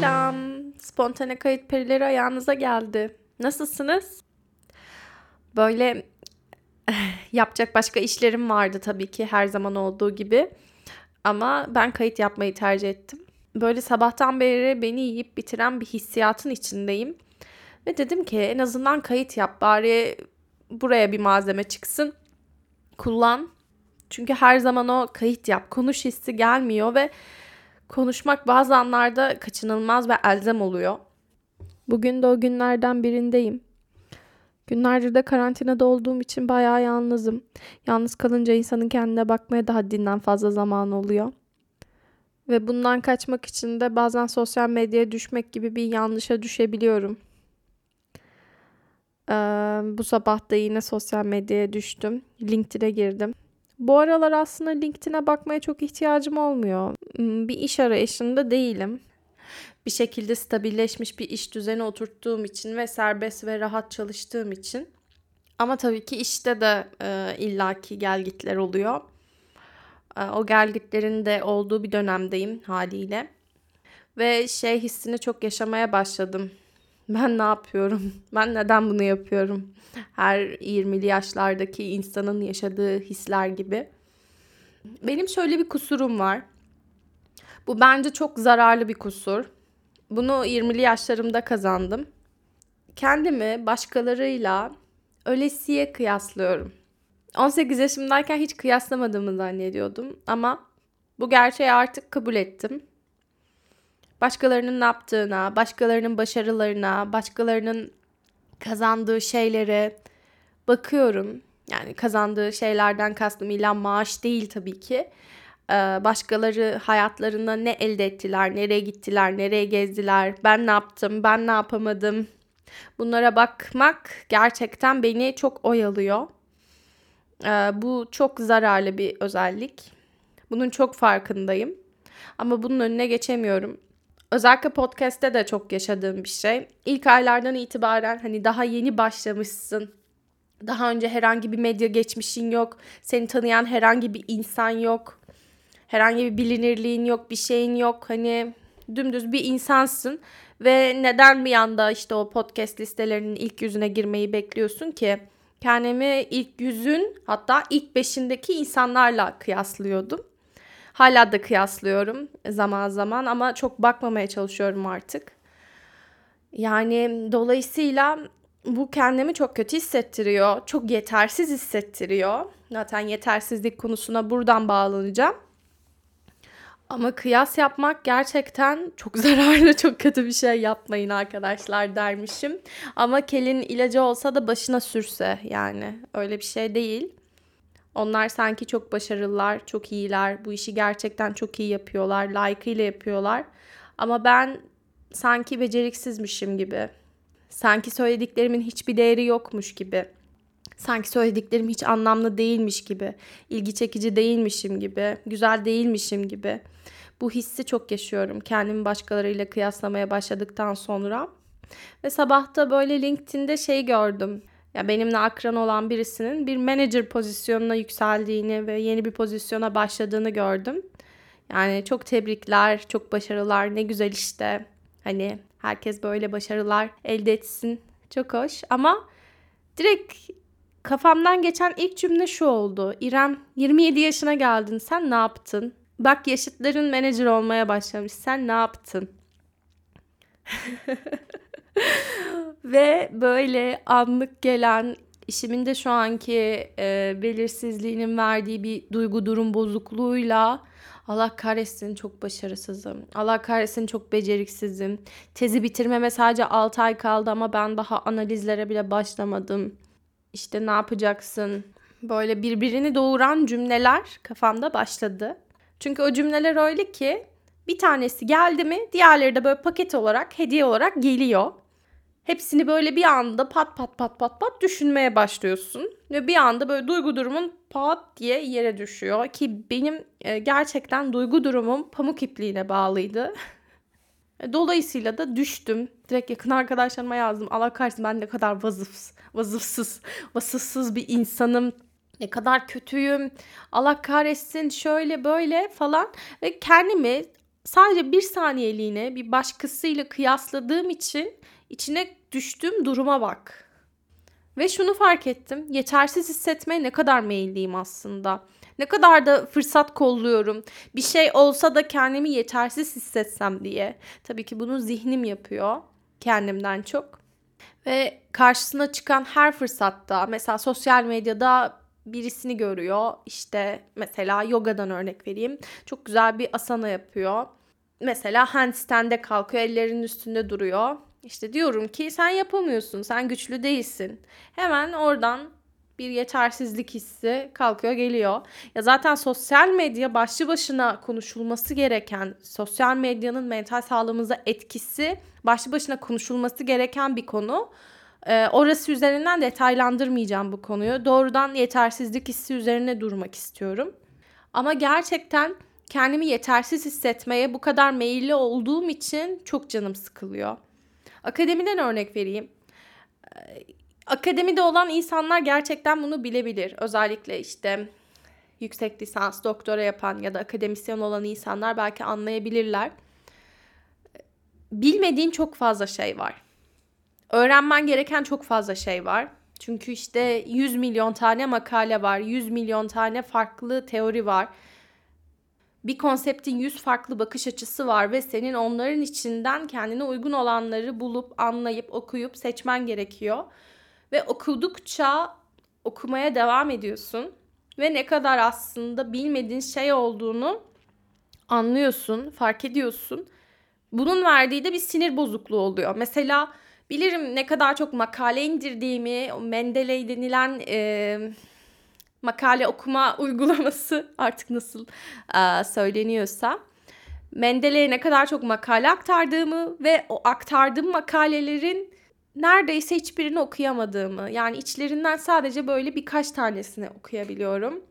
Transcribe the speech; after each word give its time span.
Selam. 0.00 0.36
Spontane 0.78 1.36
kayıt 1.36 1.68
perileri 1.68 2.04
ayağınıza 2.04 2.54
geldi. 2.54 3.16
Nasılsınız? 3.40 4.20
Böyle 5.56 6.06
yapacak 7.32 7.74
başka 7.74 8.00
işlerim 8.00 8.50
vardı 8.50 8.80
tabii 8.80 9.06
ki 9.06 9.26
her 9.26 9.46
zaman 9.46 9.74
olduğu 9.74 10.14
gibi. 10.14 10.50
Ama 11.24 11.66
ben 11.68 11.90
kayıt 11.90 12.18
yapmayı 12.18 12.54
tercih 12.54 12.90
ettim. 12.90 13.18
Böyle 13.54 13.80
sabahtan 13.80 14.40
beri 14.40 14.82
beni 14.82 15.00
yiyip 15.00 15.36
bitiren 15.36 15.80
bir 15.80 15.86
hissiyatın 15.86 16.50
içindeyim. 16.50 17.16
Ve 17.86 17.96
dedim 17.96 18.24
ki 18.24 18.38
en 18.38 18.58
azından 18.58 19.00
kayıt 19.00 19.36
yap 19.36 19.60
bari 19.60 20.16
buraya 20.70 21.12
bir 21.12 21.20
malzeme 21.20 21.64
çıksın. 21.64 22.12
Kullan. 22.98 23.48
Çünkü 24.10 24.34
her 24.34 24.58
zaman 24.58 24.88
o 24.88 25.06
kayıt 25.12 25.48
yap, 25.48 25.70
konuş 25.70 26.04
hissi 26.04 26.36
gelmiyor 26.36 26.94
ve 26.94 27.10
konuşmak 27.90 28.46
bazı 28.46 28.76
anlarda 28.76 29.38
kaçınılmaz 29.38 30.08
ve 30.08 30.14
elzem 30.24 30.62
oluyor. 30.62 30.98
Bugün 31.88 32.22
de 32.22 32.26
o 32.26 32.40
günlerden 32.40 33.02
birindeyim. 33.02 33.60
Günlerdir 34.66 35.14
de 35.14 35.22
karantinada 35.22 35.84
olduğum 35.84 36.20
için 36.20 36.48
bayağı 36.48 36.82
yalnızım. 36.82 37.44
Yalnız 37.86 38.14
kalınca 38.14 38.54
insanın 38.54 38.88
kendine 38.88 39.28
bakmaya 39.28 39.66
da 39.66 39.74
haddinden 39.74 40.18
fazla 40.18 40.50
zaman 40.50 40.92
oluyor. 40.92 41.32
Ve 42.48 42.68
bundan 42.68 43.00
kaçmak 43.00 43.46
için 43.46 43.80
de 43.80 43.96
bazen 43.96 44.26
sosyal 44.26 44.70
medyaya 44.70 45.10
düşmek 45.12 45.52
gibi 45.52 45.76
bir 45.76 45.84
yanlışa 45.84 46.42
düşebiliyorum. 46.42 47.16
Ee, 49.30 49.34
bu 49.98 50.04
sabah 50.04 50.50
da 50.50 50.56
yine 50.56 50.80
sosyal 50.80 51.24
medyaya 51.24 51.72
düştüm. 51.72 52.22
LinkedIn'e 52.42 52.90
girdim. 52.90 53.34
Bu 53.80 53.98
aralar 53.98 54.32
aslında 54.32 54.70
LinkedIn'e 54.70 55.26
bakmaya 55.26 55.60
çok 55.60 55.82
ihtiyacım 55.82 56.38
olmuyor. 56.38 56.94
Hmm, 57.16 57.48
bir 57.48 57.58
iş 57.58 57.80
arayışında 57.80 58.50
değilim. 58.50 59.00
Bir 59.86 59.90
şekilde 59.90 60.34
stabilleşmiş 60.34 61.18
bir 61.18 61.28
iş 61.28 61.54
düzeni 61.54 61.82
oturttuğum 61.82 62.44
için 62.44 62.76
ve 62.76 62.86
serbest 62.86 63.44
ve 63.44 63.60
rahat 63.60 63.90
çalıştığım 63.90 64.52
için. 64.52 64.88
Ama 65.58 65.76
tabii 65.76 66.04
ki 66.04 66.16
işte 66.16 66.60
de 66.60 66.88
e, 67.02 67.36
illaki 67.38 67.98
gelgitler 67.98 68.56
oluyor. 68.56 69.00
E, 70.16 70.24
o 70.24 70.46
gelgitlerin 70.46 71.26
de 71.26 71.42
olduğu 71.44 71.82
bir 71.82 71.92
dönemdeyim 71.92 72.60
haliyle. 72.62 73.28
Ve 74.18 74.48
şey 74.48 74.80
hissini 74.80 75.18
çok 75.18 75.44
yaşamaya 75.44 75.92
başladım. 75.92 76.50
Ben 77.14 77.38
ne 77.38 77.42
yapıyorum? 77.42 78.12
Ben 78.34 78.54
neden 78.54 78.90
bunu 78.90 79.02
yapıyorum? 79.02 79.74
Her 80.12 80.40
20'li 80.40 81.06
yaşlardaki 81.06 81.84
insanın 81.84 82.42
yaşadığı 82.42 83.00
hisler 83.00 83.46
gibi. 83.46 83.88
Benim 85.02 85.28
şöyle 85.28 85.58
bir 85.58 85.68
kusurum 85.68 86.18
var. 86.18 86.42
Bu 87.66 87.80
bence 87.80 88.10
çok 88.10 88.38
zararlı 88.38 88.88
bir 88.88 88.94
kusur. 88.94 89.44
Bunu 90.10 90.32
20'li 90.46 90.80
yaşlarımda 90.80 91.40
kazandım. 91.40 92.06
Kendimi 92.96 93.66
başkalarıyla 93.66 94.72
ölesiye 95.26 95.92
kıyaslıyorum. 95.92 96.72
18 97.38 97.78
yaşımdayken 97.78 98.36
hiç 98.36 98.56
kıyaslamadığımı 98.56 99.36
zannediyordum 99.36 100.18
ama 100.26 100.66
bu 101.20 101.30
gerçeği 101.30 101.72
artık 101.72 102.10
kabul 102.10 102.34
ettim 102.34 102.82
başkalarının 104.20 104.80
yaptığına, 104.80 105.56
başkalarının 105.56 106.18
başarılarına, 106.18 107.12
başkalarının 107.12 107.92
kazandığı 108.58 109.20
şeylere 109.20 109.96
bakıyorum. 110.68 111.42
Yani 111.70 111.94
kazandığı 111.94 112.52
şeylerden 112.52 113.14
kastım 113.14 113.50
illa 113.50 113.74
maaş 113.74 114.24
değil 114.24 114.50
tabii 114.50 114.80
ki. 114.80 115.10
Ee, 115.70 115.74
başkaları 116.04 116.80
hayatlarında 116.82 117.56
ne 117.56 117.70
elde 117.70 118.06
ettiler, 118.06 118.56
nereye 118.56 118.80
gittiler, 118.80 119.36
nereye 119.36 119.64
gezdiler, 119.64 120.34
ben 120.44 120.66
ne 120.66 120.70
yaptım, 120.70 121.22
ben 121.22 121.46
ne 121.46 121.50
yapamadım. 121.50 122.26
Bunlara 122.98 123.36
bakmak 123.36 124.10
gerçekten 124.28 125.02
beni 125.02 125.34
çok 125.36 125.64
oyalıyor. 125.64 126.26
Ee, 127.44 127.48
bu 127.74 128.06
çok 128.10 128.40
zararlı 128.40 128.98
bir 128.98 129.16
özellik. 129.20 129.92
Bunun 130.50 130.70
çok 130.70 130.94
farkındayım. 130.94 131.74
Ama 132.38 132.62
bunun 132.62 132.80
önüne 132.80 133.06
geçemiyorum. 133.06 133.80
Özellikle 134.32 134.68
podcast'te 134.70 135.34
de 135.34 135.46
çok 135.46 135.72
yaşadığım 135.72 136.24
bir 136.24 136.28
şey. 136.28 136.68
İlk 136.86 137.06
aylardan 137.06 137.54
itibaren 137.54 138.18
hani 138.18 138.44
daha 138.44 138.64
yeni 138.64 138.98
başlamışsın. 138.98 139.94
Daha 140.66 140.90
önce 140.90 141.08
herhangi 141.08 141.52
bir 141.52 141.58
medya 141.58 141.88
geçmişin 141.88 142.50
yok. 142.50 142.76
Seni 143.02 143.26
tanıyan 143.26 143.66
herhangi 143.66 144.14
bir 144.14 144.24
insan 144.28 144.70
yok. 144.70 145.20
Herhangi 145.86 146.24
bir 146.24 146.36
bilinirliğin 146.36 147.04
yok, 147.04 147.30
bir 147.30 147.36
şeyin 147.36 147.76
yok. 147.76 148.04
Hani 148.08 148.54
dümdüz 148.96 149.32
bir 149.32 149.44
insansın 149.44 150.20
ve 150.60 151.02
neden 151.02 151.44
bir 151.44 151.52
anda 151.52 151.90
işte 151.90 152.14
o 152.14 152.30
podcast 152.30 152.80
listelerinin 152.80 153.36
ilk 153.36 153.62
yüzüne 153.62 153.88
girmeyi 153.88 154.32
bekliyorsun 154.32 154.90
ki? 154.90 155.18
Kendimi 155.60 156.26
ilk 156.30 156.60
yüzün 156.60 157.16
hatta 157.26 157.62
ilk 157.70 157.96
beşindeki 157.96 158.52
insanlarla 158.52 159.38
kıyaslıyordum. 159.38 160.29
Hala 160.92 161.32
da 161.32 161.40
kıyaslıyorum 161.40 162.28
zaman 162.48 162.88
zaman 162.88 163.26
ama 163.26 163.54
çok 163.54 163.78
bakmamaya 163.78 164.26
çalışıyorum 164.26 164.86
artık. 164.86 165.32
Yani 166.52 167.28
dolayısıyla 167.32 168.18
bu 168.66 168.90
kendimi 168.90 169.34
çok 169.34 169.56
kötü 169.56 169.76
hissettiriyor. 169.76 170.66
Çok 170.66 170.90
yetersiz 170.90 171.50
hissettiriyor. 171.50 172.44
Zaten 172.72 173.00
yetersizlik 173.00 173.78
konusuna 173.78 174.30
buradan 174.30 174.68
bağlanacağım. 174.68 175.34
Ama 176.88 177.12
kıyas 177.12 177.58
yapmak 177.58 178.04
gerçekten 178.04 178.92
çok 178.96 179.18
zararlı, 179.18 179.76
çok 179.76 179.98
kötü 179.98 180.26
bir 180.26 180.32
şey 180.32 180.60
yapmayın 180.60 181.08
arkadaşlar 181.08 181.96
dermişim. 181.96 182.58
Ama 182.96 183.20
kelin 183.20 183.62
ilacı 183.62 184.02
olsa 184.02 184.34
da 184.34 184.46
başına 184.46 184.80
sürse 184.80 185.38
yani 185.44 185.98
öyle 186.14 186.38
bir 186.38 186.44
şey 186.44 186.74
değil. 186.74 187.12
Onlar 187.94 188.28
sanki 188.28 188.66
çok 188.66 188.92
başarılılar, 188.92 189.66
çok 189.66 189.92
iyiler, 189.92 190.44
bu 190.44 190.52
işi 190.52 190.74
gerçekten 190.74 191.32
çok 191.32 191.60
iyi 191.60 191.68
yapıyorlar, 191.68 192.28
layıkıyla 192.28 192.84
yapıyorlar. 192.84 193.44
Ama 193.98 194.24
ben 194.24 194.60
sanki 195.12 195.60
beceriksizmişim 195.60 196.58
gibi. 196.58 196.88
Sanki 197.48 197.90
söylediklerimin 197.90 198.60
hiçbir 198.60 198.96
değeri 198.96 199.24
yokmuş 199.24 199.74
gibi. 199.74 200.04
Sanki 200.76 201.08
söylediklerim 201.08 201.68
hiç 201.68 201.82
anlamlı 201.82 202.38
değilmiş 202.38 202.84
gibi, 202.84 203.14
ilgi 203.48 203.74
çekici 203.74 204.16
değilmişim 204.16 204.80
gibi, 204.80 205.16
güzel 205.26 205.64
değilmişim 205.64 206.28
gibi. 206.28 206.60
Bu 207.20 207.30
hissi 207.30 207.64
çok 207.64 207.90
yaşıyorum 207.90 208.40
kendimi 208.40 208.84
başkalarıyla 208.84 209.50
kıyaslamaya 209.50 210.10
başladıktan 210.10 210.74
sonra. 210.74 211.28
Ve 212.04 212.10
sabahta 212.10 212.70
böyle 212.70 213.02
LinkedIn'de 213.02 213.56
şey 213.56 213.86
gördüm 213.86 214.42
ya 214.74 214.88
benimle 214.88 215.18
akran 215.18 215.56
olan 215.56 215.90
birisinin 215.90 216.46
bir 216.46 216.56
manager 216.56 217.08
pozisyonuna 217.08 217.74
yükseldiğini 217.74 218.66
ve 218.66 218.80
yeni 218.80 219.04
bir 219.04 219.10
pozisyona 219.10 219.74
başladığını 219.74 220.30
gördüm. 220.30 220.82
Yani 221.52 221.84
çok 221.84 222.06
tebrikler, 222.06 222.88
çok 222.88 223.12
başarılar, 223.12 223.74
ne 223.74 223.82
güzel 223.82 224.12
işte. 224.12 224.66
Hani 225.04 225.38
herkes 225.58 226.02
böyle 226.02 226.32
başarılar 226.32 226.90
elde 227.04 227.32
etsin. 227.32 227.80
Çok 228.10 228.34
hoş 228.34 228.62
ama 228.70 229.08
direkt 229.76 230.14
kafamdan 230.82 231.42
geçen 231.42 231.74
ilk 231.76 231.96
cümle 231.96 232.26
şu 232.26 232.46
oldu. 232.46 232.94
İrem 233.00 233.40
27 233.56 234.00
yaşına 234.00 234.34
geldin 234.34 234.78
sen 234.78 235.10
ne 235.10 235.14
yaptın? 235.14 235.74
Bak 235.98 236.26
yaşıtların 236.26 236.84
menajer 236.90 237.26
olmaya 237.26 237.68
başlamış 237.68 238.12
sen 238.12 238.48
ne 238.48 238.52
yaptın? 238.52 239.10
Ve 242.64 243.10
böyle 243.12 243.82
anlık 243.86 244.42
gelen 244.42 244.96
işimin 245.28 245.66
de 245.66 245.74
şu 245.74 245.90
anki 245.90 246.70
e, 246.78 247.16
belirsizliğinin 247.22 248.18
verdiği 248.18 248.62
bir 248.62 248.84
duygu 248.92 249.26
durum 249.26 249.54
bozukluğuyla 249.54 250.60
Allah 251.08 251.36
kahretsin 251.36 251.94
çok 251.94 252.22
başarısızım. 252.22 253.06
Allah 253.14 253.42
kahretsin 253.42 253.86
çok 253.86 254.12
beceriksizim. 254.12 255.00
Tezi 255.34 255.62
bitirmeme 255.62 256.10
sadece 256.10 256.44
6 256.44 256.82
ay 256.82 256.96
kaldı 256.96 257.30
ama 257.30 257.52
ben 257.52 257.76
daha 257.76 257.98
analizlere 257.98 258.68
bile 258.68 258.90
başlamadım. 258.90 259.74
İşte 260.32 260.66
ne 260.66 260.70
yapacaksın? 260.70 261.64
Böyle 262.02 262.42
birbirini 262.42 262.94
doğuran 262.94 263.46
cümleler 263.46 264.02
kafamda 264.22 264.74
başladı. 264.74 265.36
Çünkü 265.80 266.02
o 266.02 266.12
cümleler 266.12 266.56
öyle 266.56 266.92
ki 266.92 267.26
bir 267.68 267.78
tanesi 267.78 268.26
geldi 268.26 268.64
mi 268.64 268.78
diğerleri 268.92 269.34
de 269.34 269.44
böyle 269.44 269.62
paket 269.62 269.94
olarak, 269.94 270.38
hediye 270.38 270.64
olarak 270.64 271.02
geliyor. 271.02 271.52
Hepsini 272.24 272.66
böyle 272.66 272.96
bir 272.96 273.04
anda 273.04 273.48
pat 273.48 273.76
pat 273.76 273.98
pat 273.98 274.18
pat 274.18 274.40
pat 274.40 274.62
düşünmeye 274.62 275.14
başlıyorsun. 275.14 275.90
Ve 276.10 276.26
bir 276.26 276.36
anda 276.36 276.68
böyle 276.68 276.88
duygu 276.88 277.16
durumun 277.16 277.54
pat 277.70 278.16
diye 278.16 278.44
yere 278.44 278.78
düşüyor. 278.78 279.28
Ki 279.28 279.70
benim 279.70 280.04
e, 280.20 280.38
gerçekten 280.38 281.12
duygu 281.12 281.44
durumum 281.44 281.90
pamuk 281.90 282.22
ipliğine 282.22 282.68
bağlıydı. 282.68 283.34
E, 284.40 284.52
dolayısıyla 284.52 285.18
da 285.18 285.36
düştüm. 285.36 285.88
Direkt 286.08 286.30
yakın 286.30 286.50
arkadaşlarıma 286.50 287.16
yazdım. 287.16 287.48
Allah 287.50 287.72
kahretsin 287.72 288.04
ben 288.04 288.20
ne 288.20 288.26
kadar 288.26 288.62
vazıfsız, 288.62 289.14
vazıfsız, 289.34 290.00
vasıfsız 290.34 290.94
bir 290.94 291.04
insanım. 291.08 291.72
Ne 292.20 292.30
kadar 292.30 292.68
kötüyüm. 292.68 293.30
Allah 293.72 294.02
kahretsin 294.02 294.68
şöyle 294.68 295.24
böyle 295.24 295.68
falan. 295.68 296.08
Ve 296.42 296.58
kendimi 296.60 297.22
sadece 297.64 298.12
bir 298.12 298.20
saniyeliğine 298.20 299.14
bir 299.14 299.32
başkasıyla 299.32 300.08
kıyasladığım 300.08 300.90
için 300.90 301.32
içine 301.70 302.16
düştüğüm 302.32 302.84
duruma 302.84 303.20
bak. 303.20 303.70
Ve 304.58 304.68
şunu 304.68 304.94
fark 304.94 305.26
ettim. 305.26 305.66
Yetersiz 305.68 306.28
hissetmeye 306.28 306.82
ne 306.82 306.90
kadar 306.90 307.20
meyilliyim 307.20 307.74
aslında. 307.74 308.44
Ne 308.78 308.86
kadar 308.86 309.26
da 309.26 309.46
fırsat 309.46 309.94
kolluyorum. 309.94 310.64
Bir 310.94 311.02
şey 311.02 311.30
olsa 311.34 311.74
da 311.74 311.88
kendimi 311.88 312.30
yetersiz 312.30 312.96
hissetsem 312.96 313.64
diye. 313.64 313.98
Tabii 314.24 314.44
ki 314.44 314.60
bunu 314.60 314.80
zihnim 314.80 315.24
yapıyor 315.24 315.76
kendimden 316.20 316.82
çok. 316.82 317.20
Ve 317.86 318.20
karşısına 318.32 318.92
çıkan 318.92 319.24
her 319.24 319.52
fırsatta 319.52 320.26
mesela 320.26 320.58
sosyal 320.58 321.04
medyada 321.04 321.80
birisini 322.06 322.56
görüyor. 322.56 323.12
İşte 323.26 323.84
mesela 323.96 324.42
yogadan 324.42 324.90
örnek 324.90 325.26
vereyim. 325.26 325.58
Çok 325.86 326.04
güzel 326.04 326.38
bir 326.38 326.48
asana 326.52 326.88
yapıyor. 326.88 327.46
Mesela 328.00 328.54
handstand'e 328.54 329.22
kalkıyor, 329.22 329.62
ellerinin 329.62 330.02
üstünde 330.02 330.50
duruyor. 330.50 330.96
İşte 331.22 331.52
diyorum 331.52 331.88
ki 331.88 332.10
sen 332.10 332.28
yapamıyorsun, 332.28 333.02
sen 333.02 333.28
güçlü 333.28 333.62
değilsin. 333.62 334.20
Hemen 334.52 334.92
oradan 334.92 335.40
bir 335.98 336.10
yetersizlik 336.10 336.90
hissi 336.94 337.50
kalkıyor 337.54 337.92
geliyor. 337.92 338.40
Ya 338.74 338.82
zaten 338.82 339.14
sosyal 339.14 339.68
medya 339.68 340.14
başlı 340.14 340.48
başına 340.48 341.00
konuşulması 341.00 341.74
gereken, 341.74 342.34
sosyal 342.42 342.96
medyanın 342.96 343.44
mental 343.44 343.82
sağlığımıza 343.82 344.42
etkisi 344.46 345.20
başlı 345.44 345.72
başına 345.72 346.00
konuşulması 346.00 346.64
gereken 346.64 347.16
bir 347.16 347.26
konu. 347.26 347.70
Ee, 348.26 348.48
orası 348.52 348.92
üzerinden 348.92 349.42
detaylandırmayacağım 349.42 350.52
bu 350.52 350.62
konuyu. 350.62 351.04
Doğrudan 351.04 351.54
yetersizlik 351.54 352.28
hissi 352.28 352.54
üzerine 352.54 353.00
durmak 353.00 353.34
istiyorum. 353.34 353.94
Ama 354.52 354.72
gerçekten 354.72 355.54
kendimi 355.90 356.26
yetersiz 356.26 356.86
hissetmeye 356.86 357.54
bu 357.54 357.60
kadar 357.60 357.90
meyilli 357.90 358.34
olduğum 358.34 358.88
için 358.88 359.42
çok 359.44 359.70
canım 359.70 359.94
sıkılıyor. 359.94 360.56
Akademiden 361.24 361.78
örnek 361.78 362.16
vereyim. 362.16 362.48
Ee, 363.36 363.64
akademide 364.06 364.62
olan 364.62 364.88
insanlar 364.88 365.38
gerçekten 365.38 366.02
bunu 366.02 366.24
bilebilir. 366.24 366.74
Özellikle 366.78 367.40
işte 367.40 367.88
yüksek 368.60 369.02
lisans, 369.02 369.44
doktora 369.44 369.82
yapan 369.82 370.18
ya 370.18 370.34
da 370.34 370.38
akademisyen 370.38 370.98
olan 370.98 371.24
insanlar 371.24 371.76
belki 371.76 372.04
anlayabilirler. 372.04 372.90
Bilmediğin 374.72 375.30
çok 375.30 375.54
fazla 375.54 375.86
şey 375.86 376.18
var. 376.18 376.42
Öğrenmen 377.30 377.86
gereken 377.86 378.22
çok 378.22 378.44
fazla 378.44 378.74
şey 378.74 379.04
var. 379.04 379.28
Çünkü 379.60 379.92
işte 379.92 380.44
100 380.46 380.76
milyon 380.76 381.12
tane 381.12 381.46
makale 381.46 382.02
var, 382.02 382.18
100 382.18 382.50
milyon 382.50 382.88
tane 382.88 383.22
farklı 383.22 383.86
teori 383.86 384.26
var. 384.26 384.48
Bir 385.84 385.98
konseptin 385.98 386.58
100 386.58 386.82
farklı 386.82 387.18
bakış 387.18 387.46
açısı 387.46 387.86
var 387.86 388.12
ve 388.12 388.22
senin 388.22 388.54
onların 388.54 389.02
içinden 389.02 389.66
kendine 389.66 390.04
uygun 390.04 390.32
olanları 390.32 391.00
bulup, 391.00 391.40
anlayıp, 391.40 391.94
okuyup 391.94 392.36
seçmen 392.36 392.86
gerekiyor. 392.86 393.44
Ve 394.12 394.22
okudukça 394.22 395.36
okumaya 395.84 396.34
devam 396.34 396.70
ediyorsun 396.70 397.32
ve 397.78 397.94
ne 397.94 398.06
kadar 398.06 398.38
aslında 398.38 399.12
bilmediğin 399.12 399.60
şey 399.60 399.92
olduğunu 399.92 400.62
anlıyorsun, 401.48 402.30
fark 402.30 402.64
ediyorsun. 402.64 403.26
Bunun 403.92 404.24
verdiği 404.24 404.64
de 404.64 404.72
bir 404.72 404.78
sinir 404.78 405.16
bozukluğu 405.16 405.58
oluyor. 405.58 405.96
Mesela 405.96 406.52
bilirim 406.90 407.34
ne 407.34 407.46
kadar 407.46 407.76
çok 407.76 407.92
makale 407.92 408.44
indirdiğimi, 408.44 409.28
Mendeley 409.40 410.08
denilen 410.08 410.62
e, 410.68 411.18
makale 412.22 412.68
okuma 412.68 413.16
uygulaması 413.18 414.14
artık 414.18 414.50
nasıl 414.50 414.86
e, 415.34 415.64
söyleniyorsa. 415.64 416.58
Mendeley'e 417.32 417.90
ne 417.90 418.00
kadar 418.00 418.26
çok 418.26 418.42
makale 418.42 418.90
aktardığımı 418.90 419.76
ve 419.80 420.06
o 420.08 420.20
aktardığım 420.24 420.90
makalelerin 420.90 421.94
neredeyse 422.36 422.96
hiçbirini 422.96 423.40
okuyamadığımı 423.40 424.30
yani 424.30 424.56
içlerinden 424.56 425.16
sadece 425.16 425.66
böyle 425.66 425.94
birkaç 425.94 426.30
tanesini 426.30 426.88
okuyabiliyorum. 426.90 427.84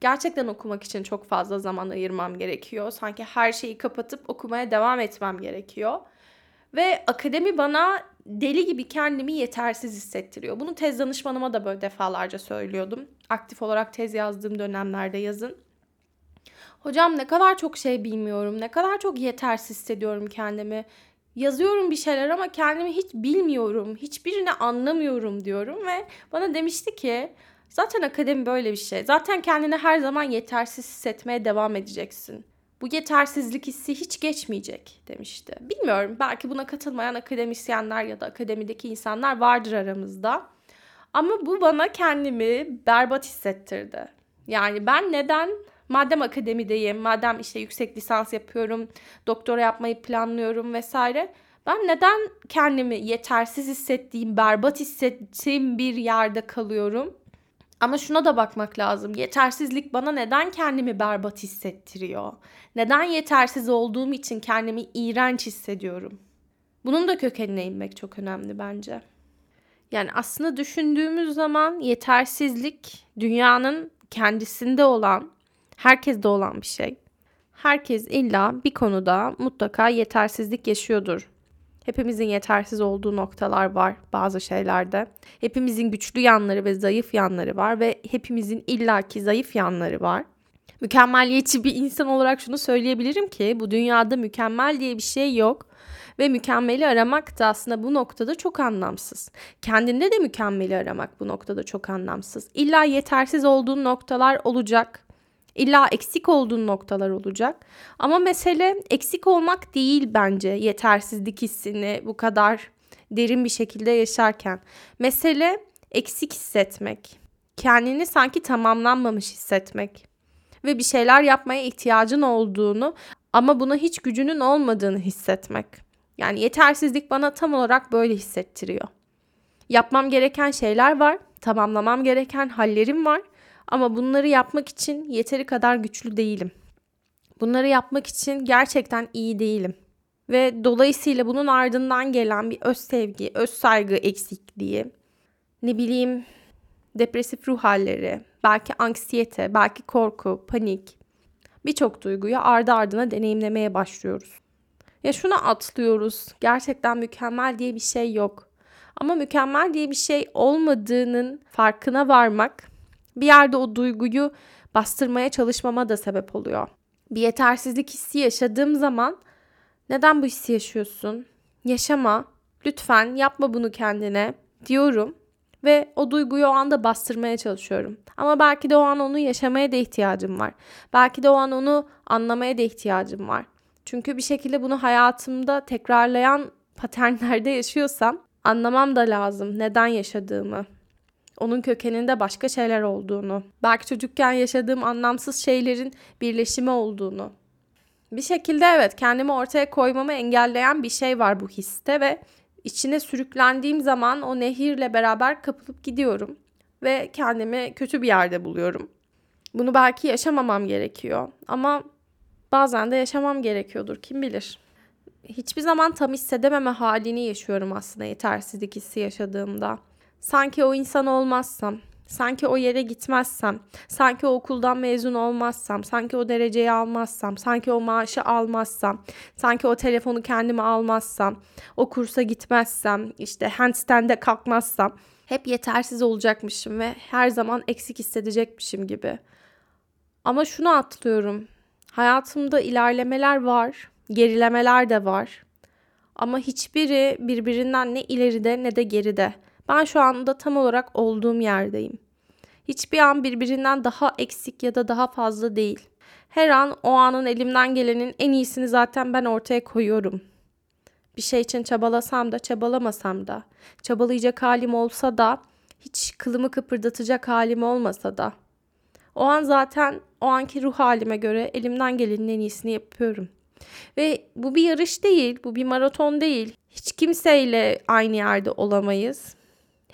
Gerçekten 0.00 0.46
okumak 0.46 0.82
için 0.84 1.02
çok 1.02 1.28
fazla 1.28 1.58
zaman 1.58 1.90
ayırmam 1.90 2.38
gerekiyor. 2.38 2.90
Sanki 2.90 3.24
her 3.24 3.52
şeyi 3.52 3.78
kapatıp 3.78 4.30
okumaya 4.30 4.70
devam 4.70 5.00
etmem 5.00 5.40
gerekiyor. 5.40 6.00
Ve 6.74 7.04
akademi 7.06 7.58
bana 7.58 8.02
deli 8.26 8.66
gibi 8.66 8.88
kendimi 8.88 9.32
yetersiz 9.32 9.96
hissettiriyor. 9.96 10.60
Bunu 10.60 10.74
tez 10.74 10.98
danışmanıma 10.98 11.52
da 11.52 11.64
böyle 11.64 11.80
defalarca 11.80 12.38
söylüyordum. 12.38 13.00
Aktif 13.28 13.62
olarak 13.62 13.92
tez 13.92 14.14
yazdığım 14.14 14.58
dönemlerde 14.58 15.18
yazın. 15.18 15.56
Hocam 16.80 17.18
ne 17.18 17.26
kadar 17.26 17.58
çok 17.58 17.76
şey 17.76 18.04
bilmiyorum, 18.04 18.60
ne 18.60 18.68
kadar 18.70 18.98
çok 19.00 19.18
yetersiz 19.18 19.70
hissediyorum 19.70 20.26
kendimi 20.26 20.84
yazıyorum 21.36 21.90
bir 21.90 21.96
şeyler 21.96 22.30
ama 22.30 22.48
kendimi 22.48 22.92
hiç 22.92 23.14
bilmiyorum, 23.14 23.96
hiçbirini 23.96 24.52
anlamıyorum 24.52 25.44
diyorum 25.44 25.86
ve 25.86 26.06
bana 26.32 26.54
demişti 26.54 26.96
ki 26.96 27.32
zaten 27.68 28.02
akademi 28.02 28.46
böyle 28.46 28.72
bir 28.72 28.76
şey. 28.76 29.04
Zaten 29.04 29.42
kendini 29.42 29.76
her 29.76 29.98
zaman 29.98 30.22
yetersiz 30.22 30.84
hissetmeye 30.84 31.44
devam 31.44 31.76
edeceksin. 31.76 32.44
Bu 32.80 32.88
yetersizlik 32.92 33.66
hissi 33.66 33.94
hiç 33.94 34.20
geçmeyecek 34.20 35.02
demişti. 35.08 35.52
Bilmiyorum 35.60 36.16
belki 36.20 36.50
buna 36.50 36.66
katılmayan 36.66 37.14
akademisyenler 37.14 38.04
ya 38.04 38.20
da 38.20 38.26
akademideki 38.26 38.88
insanlar 38.88 39.38
vardır 39.38 39.72
aramızda. 39.72 40.46
Ama 41.12 41.46
bu 41.46 41.60
bana 41.60 41.92
kendimi 41.92 42.66
berbat 42.86 43.24
hissettirdi. 43.24 44.08
Yani 44.46 44.86
ben 44.86 45.12
neden 45.12 45.50
Madem 45.88 46.22
akademideyim, 46.22 46.98
madem 46.98 47.40
işte 47.40 47.60
yüksek 47.60 47.96
lisans 47.96 48.32
yapıyorum, 48.32 48.88
doktora 49.26 49.60
yapmayı 49.60 50.02
planlıyorum 50.02 50.74
vesaire. 50.74 51.32
Ben 51.66 51.76
neden 51.76 52.20
kendimi 52.48 52.96
yetersiz 52.96 53.68
hissettiğim, 53.68 54.36
berbat 54.36 54.80
hissettiğim 54.80 55.78
bir 55.78 55.94
yerde 55.94 56.40
kalıyorum? 56.40 57.16
Ama 57.80 57.98
şuna 57.98 58.24
da 58.24 58.36
bakmak 58.36 58.78
lazım. 58.78 59.14
Yetersizlik 59.14 59.92
bana 59.92 60.12
neden 60.12 60.50
kendimi 60.50 60.98
berbat 60.98 61.42
hissettiriyor? 61.42 62.32
Neden 62.76 63.02
yetersiz 63.02 63.68
olduğum 63.68 64.12
için 64.12 64.40
kendimi 64.40 64.82
iğrenç 64.94 65.46
hissediyorum? 65.46 66.18
Bunun 66.84 67.08
da 67.08 67.18
kökenine 67.18 67.64
inmek 67.64 67.96
çok 67.96 68.18
önemli 68.18 68.58
bence. 68.58 69.02
Yani 69.92 70.10
aslında 70.14 70.56
düşündüğümüz 70.56 71.34
zaman 71.34 71.80
yetersizlik 71.80 73.06
dünyanın 73.20 73.90
kendisinde 74.10 74.84
olan 74.84 75.30
herkeste 75.76 76.28
olan 76.28 76.60
bir 76.60 76.66
şey. 76.66 76.96
Herkes 77.52 78.06
illa 78.08 78.54
bir 78.64 78.74
konuda 78.74 79.34
mutlaka 79.38 79.88
yetersizlik 79.88 80.66
yaşıyordur. 80.66 81.30
Hepimizin 81.86 82.24
yetersiz 82.24 82.80
olduğu 82.80 83.16
noktalar 83.16 83.70
var 83.72 83.96
bazı 84.12 84.40
şeylerde. 84.40 85.06
Hepimizin 85.40 85.90
güçlü 85.90 86.20
yanları 86.20 86.64
ve 86.64 86.74
zayıf 86.74 87.14
yanları 87.14 87.56
var 87.56 87.80
ve 87.80 88.00
hepimizin 88.10 88.64
illaki 88.66 89.20
zayıf 89.20 89.56
yanları 89.56 90.00
var. 90.00 90.24
Mükemmeliyetçi 90.80 91.64
bir 91.64 91.74
insan 91.74 92.06
olarak 92.06 92.40
şunu 92.40 92.58
söyleyebilirim 92.58 93.28
ki 93.28 93.56
bu 93.60 93.70
dünyada 93.70 94.16
mükemmel 94.16 94.80
diye 94.80 94.96
bir 94.96 95.02
şey 95.02 95.36
yok 95.36 95.66
ve 96.18 96.28
mükemmeli 96.28 96.86
aramak 96.86 97.38
da 97.38 97.46
aslında 97.46 97.82
bu 97.82 97.94
noktada 97.94 98.34
çok 98.34 98.60
anlamsız. 98.60 99.30
Kendinde 99.62 100.12
de 100.12 100.18
mükemmeli 100.18 100.76
aramak 100.76 101.20
bu 101.20 101.28
noktada 101.28 101.62
çok 101.62 101.90
anlamsız. 101.90 102.48
İlla 102.54 102.84
yetersiz 102.84 103.44
olduğun 103.44 103.84
noktalar 103.84 104.40
olacak 104.44 105.05
İlla 105.56 105.88
eksik 105.92 106.28
olduğun 106.28 106.66
noktalar 106.66 107.10
olacak. 107.10 107.66
Ama 107.98 108.18
mesele 108.18 108.82
eksik 108.90 109.26
olmak 109.26 109.74
değil 109.74 110.08
bence 110.14 110.48
yetersizlik 110.48 111.42
hissini 111.42 112.02
bu 112.04 112.16
kadar 112.16 112.70
derin 113.10 113.44
bir 113.44 113.48
şekilde 113.48 113.90
yaşarken. 113.90 114.60
Mesele 114.98 115.64
eksik 115.92 116.32
hissetmek. 116.32 117.20
Kendini 117.56 118.06
sanki 118.06 118.42
tamamlanmamış 118.42 119.32
hissetmek. 119.32 120.06
Ve 120.64 120.78
bir 120.78 120.84
şeyler 120.84 121.22
yapmaya 121.22 121.62
ihtiyacın 121.62 122.22
olduğunu 122.22 122.94
ama 123.32 123.60
buna 123.60 123.76
hiç 123.76 123.98
gücünün 123.98 124.40
olmadığını 124.40 124.98
hissetmek. 124.98 125.66
Yani 126.18 126.40
yetersizlik 126.40 127.10
bana 127.10 127.34
tam 127.34 127.54
olarak 127.54 127.92
böyle 127.92 128.14
hissettiriyor. 128.14 128.88
Yapmam 129.68 130.10
gereken 130.10 130.50
şeyler 130.50 131.00
var, 131.00 131.18
tamamlamam 131.40 132.04
gereken 132.04 132.48
hallerim 132.48 133.06
var 133.06 133.22
ama 133.68 133.96
bunları 133.96 134.28
yapmak 134.28 134.68
için 134.68 135.04
yeteri 135.04 135.46
kadar 135.46 135.76
güçlü 135.76 136.16
değilim. 136.16 136.50
Bunları 137.40 137.68
yapmak 137.68 138.06
için 138.06 138.44
gerçekten 138.44 139.08
iyi 139.12 139.38
değilim. 139.38 139.74
Ve 140.30 140.64
dolayısıyla 140.64 141.26
bunun 141.26 141.46
ardından 141.46 142.12
gelen 142.12 142.50
bir 142.50 142.58
öz 142.60 142.78
sevgi, 142.78 143.30
öz 143.34 143.50
saygı 143.50 143.94
eksikliği, 143.94 144.86
ne 145.62 145.78
bileyim 145.78 146.24
depresif 146.94 147.48
ruh 147.48 147.58
halleri, 147.58 148.20
belki 148.44 148.72
anksiyete, 148.78 149.54
belki 149.54 149.82
korku, 149.82 150.44
panik, 150.48 150.98
birçok 151.64 152.02
duyguyu 152.02 152.38
ardı 152.38 152.72
ardına 152.72 153.10
deneyimlemeye 153.10 153.74
başlıyoruz. 153.74 154.32
Ya 155.04 155.12
şuna 155.12 155.36
atlıyoruz. 155.36 156.26
Gerçekten 156.40 156.98
mükemmel 156.98 157.58
diye 157.58 157.74
bir 157.74 157.80
şey 157.80 158.12
yok. 158.12 158.48
Ama 159.00 159.14
mükemmel 159.14 159.74
diye 159.74 159.90
bir 159.90 159.96
şey 159.96 160.30
olmadığının 160.34 161.40
farkına 161.50 162.08
varmak 162.08 162.70
bir 163.16 163.26
yerde 163.26 163.56
o 163.56 163.76
duyguyu 163.76 164.32
bastırmaya 164.74 165.28
çalışmama 165.28 165.88
da 165.88 165.96
sebep 165.96 166.36
oluyor. 166.36 166.68
Bir 167.10 167.20
yetersizlik 167.20 167.90
hissi 167.90 168.18
yaşadığım 168.18 168.74
zaman 168.74 169.18
Neden 169.90 170.22
bu 170.22 170.26
hissi 170.26 170.52
yaşıyorsun? 170.52 171.26
Yaşama. 171.64 172.24
Lütfen 172.66 173.14
yapma 173.14 173.54
bunu 173.54 173.70
kendine 173.70 174.34
diyorum 174.66 175.14
ve 175.64 175.92
o 175.96 176.10
duyguyu 176.10 176.46
o 176.46 176.50
anda 176.50 176.84
bastırmaya 176.84 177.36
çalışıyorum. 177.36 177.96
Ama 178.16 178.38
belki 178.38 178.70
de 178.70 178.76
o 178.76 178.80
an 178.80 178.98
onu 178.98 179.18
yaşamaya 179.18 179.72
da 179.72 179.76
ihtiyacım 179.76 180.40
var. 180.40 180.52
Belki 180.92 181.22
de 181.22 181.30
o 181.30 181.34
an 181.34 181.52
onu 181.52 181.88
anlamaya 182.06 182.58
da 182.58 182.62
ihtiyacım 182.62 183.28
var. 183.28 183.46
Çünkü 183.84 184.16
bir 184.16 184.22
şekilde 184.22 184.62
bunu 184.62 184.82
hayatımda 184.82 185.60
tekrarlayan 185.60 186.50
paternlerde 186.76 187.50
yaşıyorsam 187.50 188.18
anlamam 188.44 188.96
da 188.96 189.00
lazım 189.00 189.58
neden 189.58 189.86
yaşadığımı. 189.86 190.66
Onun 191.38 191.60
kökeninde 191.60 192.20
başka 192.20 192.48
şeyler 192.48 192.82
olduğunu, 192.82 193.42
belki 193.62 193.86
çocukken 193.86 194.32
yaşadığım 194.32 194.84
anlamsız 194.84 195.36
şeylerin 195.36 195.92
birleşimi 196.20 196.70
olduğunu. 196.70 197.32
Bir 198.12 198.22
şekilde 198.22 198.64
evet 198.64 198.96
kendimi 198.96 199.32
ortaya 199.32 199.70
koymamı 199.70 200.12
engelleyen 200.12 200.82
bir 200.82 200.90
şey 200.90 201.18
var 201.18 201.40
bu 201.40 201.48
histe 201.48 202.00
ve 202.00 202.18
içine 202.64 203.00
sürüklendiğim 203.00 203.80
zaman 203.80 204.22
o 204.22 204.40
nehirle 204.40 204.92
beraber 204.92 205.42
kapılıp 205.42 205.82
gidiyorum 205.82 206.36
ve 206.82 207.10
kendimi 207.12 207.72
kötü 207.74 208.02
bir 208.02 208.06
yerde 208.06 208.44
buluyorum. 208.44 208.90
Bunu 209.54 209.74
belki 209.74 210.06
yaşamamam 210.06 210.66
gerekiyor 210.66 211.28
ama 211.48 211.82
bazen 212.52 212.90
de 212.90 212.96
yaşamam 212.96 213.42
gerekiyordur 213.42 213.96
kim 213.96 214.22
bilir. 214.22 214.58
Hiçbir 215.24 215.62
zaman 215.62 215.92
tam 215.92 216.12
hissedememe 216.12 216.70
halini 216.70 217.20
yaşıyorum 217.20 217.72
aslında 217.72 218.04
yetersizlik 218.04 218.76
hissi 218.76 219.00
yaşadığımda. 219.00 219.78
Sanki 220.26 220.64
o 220.64 220.74
insan 220.74 221.06
olmazsam, 221.06 221.78
sanki 222.06 222.46
o 222.46 222.56
yere 222.56 222.82
gitmezsem, 222.82 223.60
sanki 223.88 224.26
o 224.26 224.30
okuldan 224.30 224.78
mezun 224.78 225.14
olmazsam, 225.14 225.84
sanki 225.84 226.16
o 226.16 226.28
dereceyi 226.28 226.70
almazsam, 226.70 227.38
sanki 227.38 227.72
o 227.72 227.80
maaşı 227.80 228.22
almazsam, 228.22 229.04
sanki 229.36 229.66
o 229.66 229.76
telefonu 229.76 230.22
kendime 230.22 230.62
almazsam, 230.62 231.42
o 231.76 231.88
kursa 231.88 232.22
gitmezsem, 232.22 233.12
işte 233.18 233.48
handstand'e 233.48 234.16
kalkmazsam 234.16 234.96
hep 235.26 235.46
yetersiz 235.46 236.02
olacakmışım 236.02 236.78
ve 236.78 236.94
her 237.10 237.28
zaman 237.28 237.62
eksik 237.68 237.98
hissedecekmişim 237.98 238.86
gibi. 238.86 239.18
Ama 240.24 240.44
şunu 240.44 240.70
atlıyorum. 240.70 241.48
Hayatımda 241.92 242.60
ilerlemeler 242.60 243.42
var, 243.42 243.90
gerilemeler 244.10 244.90
de 244.90 245.04
var. 245.04 245.44
Ama 246.16 246.38
hiçbiri 246.38 247.16
birbirinden 247.20 247.94
ne 247.94 248.02
ileride 248.02 248.62
ne 248.62 248.76
de 248.76 248.82
geride. 248.82 249.45
Ben 249.68 249.84
şu 249.84 250.00
anda 250.00 250.38
tam 250.38 250.56
olarak 250.56 250.98
olduğum 250.98 251.40
yerdeyim. 251.40 251.98
Hiçbir 252.68 252.98
an 252.98 253.24
birbirinden 253.24 253.84
daha 253.84 254.14
eksik 254.18 254.62
ya 254.62 254.74
da 254.74 254.88
daha 254.88 255.06
fazla 255.06 255.56
değil. 255.56 255.88
Her 256.28 256.48
an 256.48 256.76
o 256.82 256.90
anın 256.90 257.26
elimden 257.26 257.74
gelenin 257.74 258.14
en 258.18 258.32
iyisini 258.32 258.68
zaten 258.68 259.12
ben 259.12 259.24
ortaya 259.24 259.64
koyuyorum. 259.64 260.20
Bir 261.16 261.22
şey 261.22 261.40
için 261.40 261.62
çabalasam 261.62 262.32
da 262.32 262.38
çabalamasam 262.38 263.26
da, 263.26 263.42
çabalayacak 263.82 264.42
halim 264.42 264.74
olsa 264.74 265.18
da, 265.18 265.38
hiç 265.80 266.14
kılımı 266.18 266.50
kıpırdatacak 266.50 267.28
halim 267.28 267.62
olmasa 267.62 268.16
da. 268.16 268.32
O 269.14 269.24
an 269.24 269.42
zaten 269.42 270.00
o 270.20 270.26
anki 270.26 270.62
ruh 270.62 270.74
halime 270.74 271.16
göre 271.16 271.50
elimden 271.54 271.98
gelenin 271.98 272.28
en 272.28 272.40
iyisini 272.40 272.70
yapıyorum. 272.70 273.28
Ve 273.96 274.24
bu 274.36 274.54
bir 274.54 274.62
yarış 274.62 275.04
değil, 275.04 275.38
bu 275.44 275.54
bir 275.54 275.64
maraton 275.64 276.20
değil. 276.20 276.56
Hiç 276.70 276.92
kimseyle 276.92 277.82
aynı 277.88 278.16
yerde 278.16 278.50
olamayız. 278.50 279.36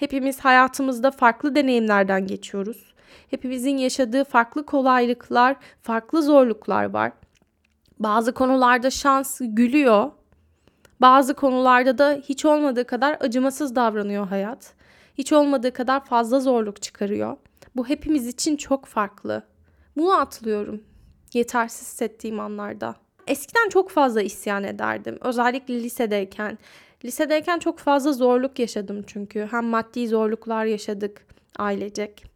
Hepimiz 0.02 0.40
hayatımızda 0.40 1.10
farklı 1.10 1.54
deneyimlerden 1.54 2.26
geçiyoruz. 2.26 2.94
Hepimizin 3.30 3.76
yaşadığı 3.76 4.24
farklı 4.24 4.66
kolaylıklar, 4.66 5.56
farklı 5.82 6.22
zorluklar 6.22 6.84
var. 6.84 7.12
Bazı 7.98 8.32
konularda 8.34 8.90
şans 8.90 9.40
gülüyor. 9.44 10.10
Bazı 11.00 11.34
konularda 11.34 11.98
da 11.98 12.20
hiç 12.28 12.44
olmadığı 12.44 12.86
kadar 12.86 13.16
acımasız 13.20 13.76
davranıyor 13.76 14.26
hayat. 14.26 14.74
Hiç 15.18 15.32
olmadığı 15.32 15.72
kadar 15.72 16.04
fazla 16.04 16.40
zorluk 16.40 16.82
çıkarıyor. 16.82 17.36
Bu 17.76 17.88
hepimiz 17.88 18.26
için 18.26 18.56
çok 18.56 18.86
farklı. 18.86 19.42
Bunu 19.96 20.12
atlıyorum 20.12 20.82
yetersiz 21.32 21.88
hissettiğim 21.88 22.40
anlarda. 22.40 22.94
Eskiden 23.26 23.68
çok 23.68 23.90
fazla 23.90 24.22
isyan 24.22 24.64
ederdim. 24.64 25.18
Özellikle 25.20 25.82
lisedeyken. 25.82 26.58
Lisedeyken 27.04 27.58
çok 27.58 27.78
fazla 27.78 28.12
zorluk 28.12 28.58
yaşadım 28.58 29.04
çünkü. 29.06 29.48
Hem 29.50 29.64
maddi 29.64 30.08
zorluklar 30.08 30.64
yaşadık 30.64 31.26
ailecek. 31.58 32.32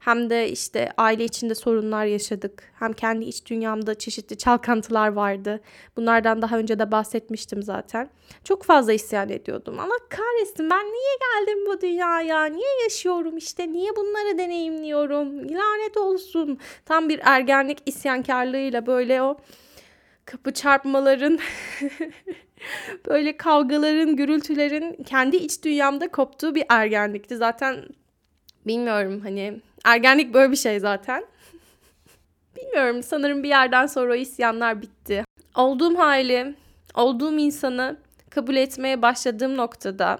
Hem 0.00 0.30
de 0.30 0.50
işte 0.50 0.92
aile 0.96 1.24
içinde 1.24 1.54
sorunlar 1.54 2.04
yaşadık. 2.04 2.72
Hem 2.78 2.92
kendi 2.92 3.24
iç 3.24 3.46
dünyamda 3.46 3.94
çeşitli 3.94 4.38
çalkantılar 4.38 5.08
vardı. 5.08 5.60
Bunlardan 5.96 6.42
daha 6.42 6.58
önce 6.58 6.78
de 6.78 6.92
bahsetmiştim 6.92 7.62
zaten. 7.62 8.10
Çok 8.44 8.62
fazla 8.62 8.92
isyan 8.92 9.28
ediyordum. 9.28 9.78
Allah 9.80 9.98
kahretsin 10.10 10.70
ben 10.70 10.84
niye 10.84 11.16
geldim 11.20 11.66
bu 11.66 11.80
dünyaya? 11.80 12.44
Niye 12.44 12.82
yaşıyorum 12.82 13.36
işte? 13.36 13.72
Niye 13.72 13.96
bunları 13.96 14.38
deneyimliyorum? 14.38 15.38
Lanet 15.38 15.96
olsun. 15.96 16.58
Tam 16.84 17.08
bir 17.08 17.20
ergenlik 17.24 17.78
isyankarlığıyla 17.86 18.86
böyle 18.86 19.22
o 19.22 19.36
kapı 20.24 20.52
çarpmaların 20.52 21.38
böyle 23.06 23.36
kavgaların, 23.36 24.16
gürültülerin 24.16 25.02
kendi 25.04 25.36
iç 25.36 25.64
dünyamda 25.64 26.08
koptuğu 26.08 26.54
bir 26.54 26.64
ergenlikti. 26.68 27.36
Zaten 27.36 27.84
bilmiyorum 28.66 29.20
hani 29.20 29.60
ergenlik 29.84 30.34
böyle 30.34 30.52
bir 30.52 30.56
şey 30.56 30.80
zaten. 30.80 31.24
bilmiyorum 32.56 33.02
sanırım 33.02 33.42
bir 33.42 33.48
yerden 33.48 33.86
sonra 33.86 34.12
o 34.12 34.16
isyanlar 34.16 34.82
bitti. 34.82 35.24
Olduğum 35.56 35.98
hali, 35.98 36.54
olduğum 36.94 37.38
insanı 37.38 37.96
kabul 38.30 38.56
etmeye 38.56 39.02
başladığım 39.02 39.56
noktada 39.56 40.18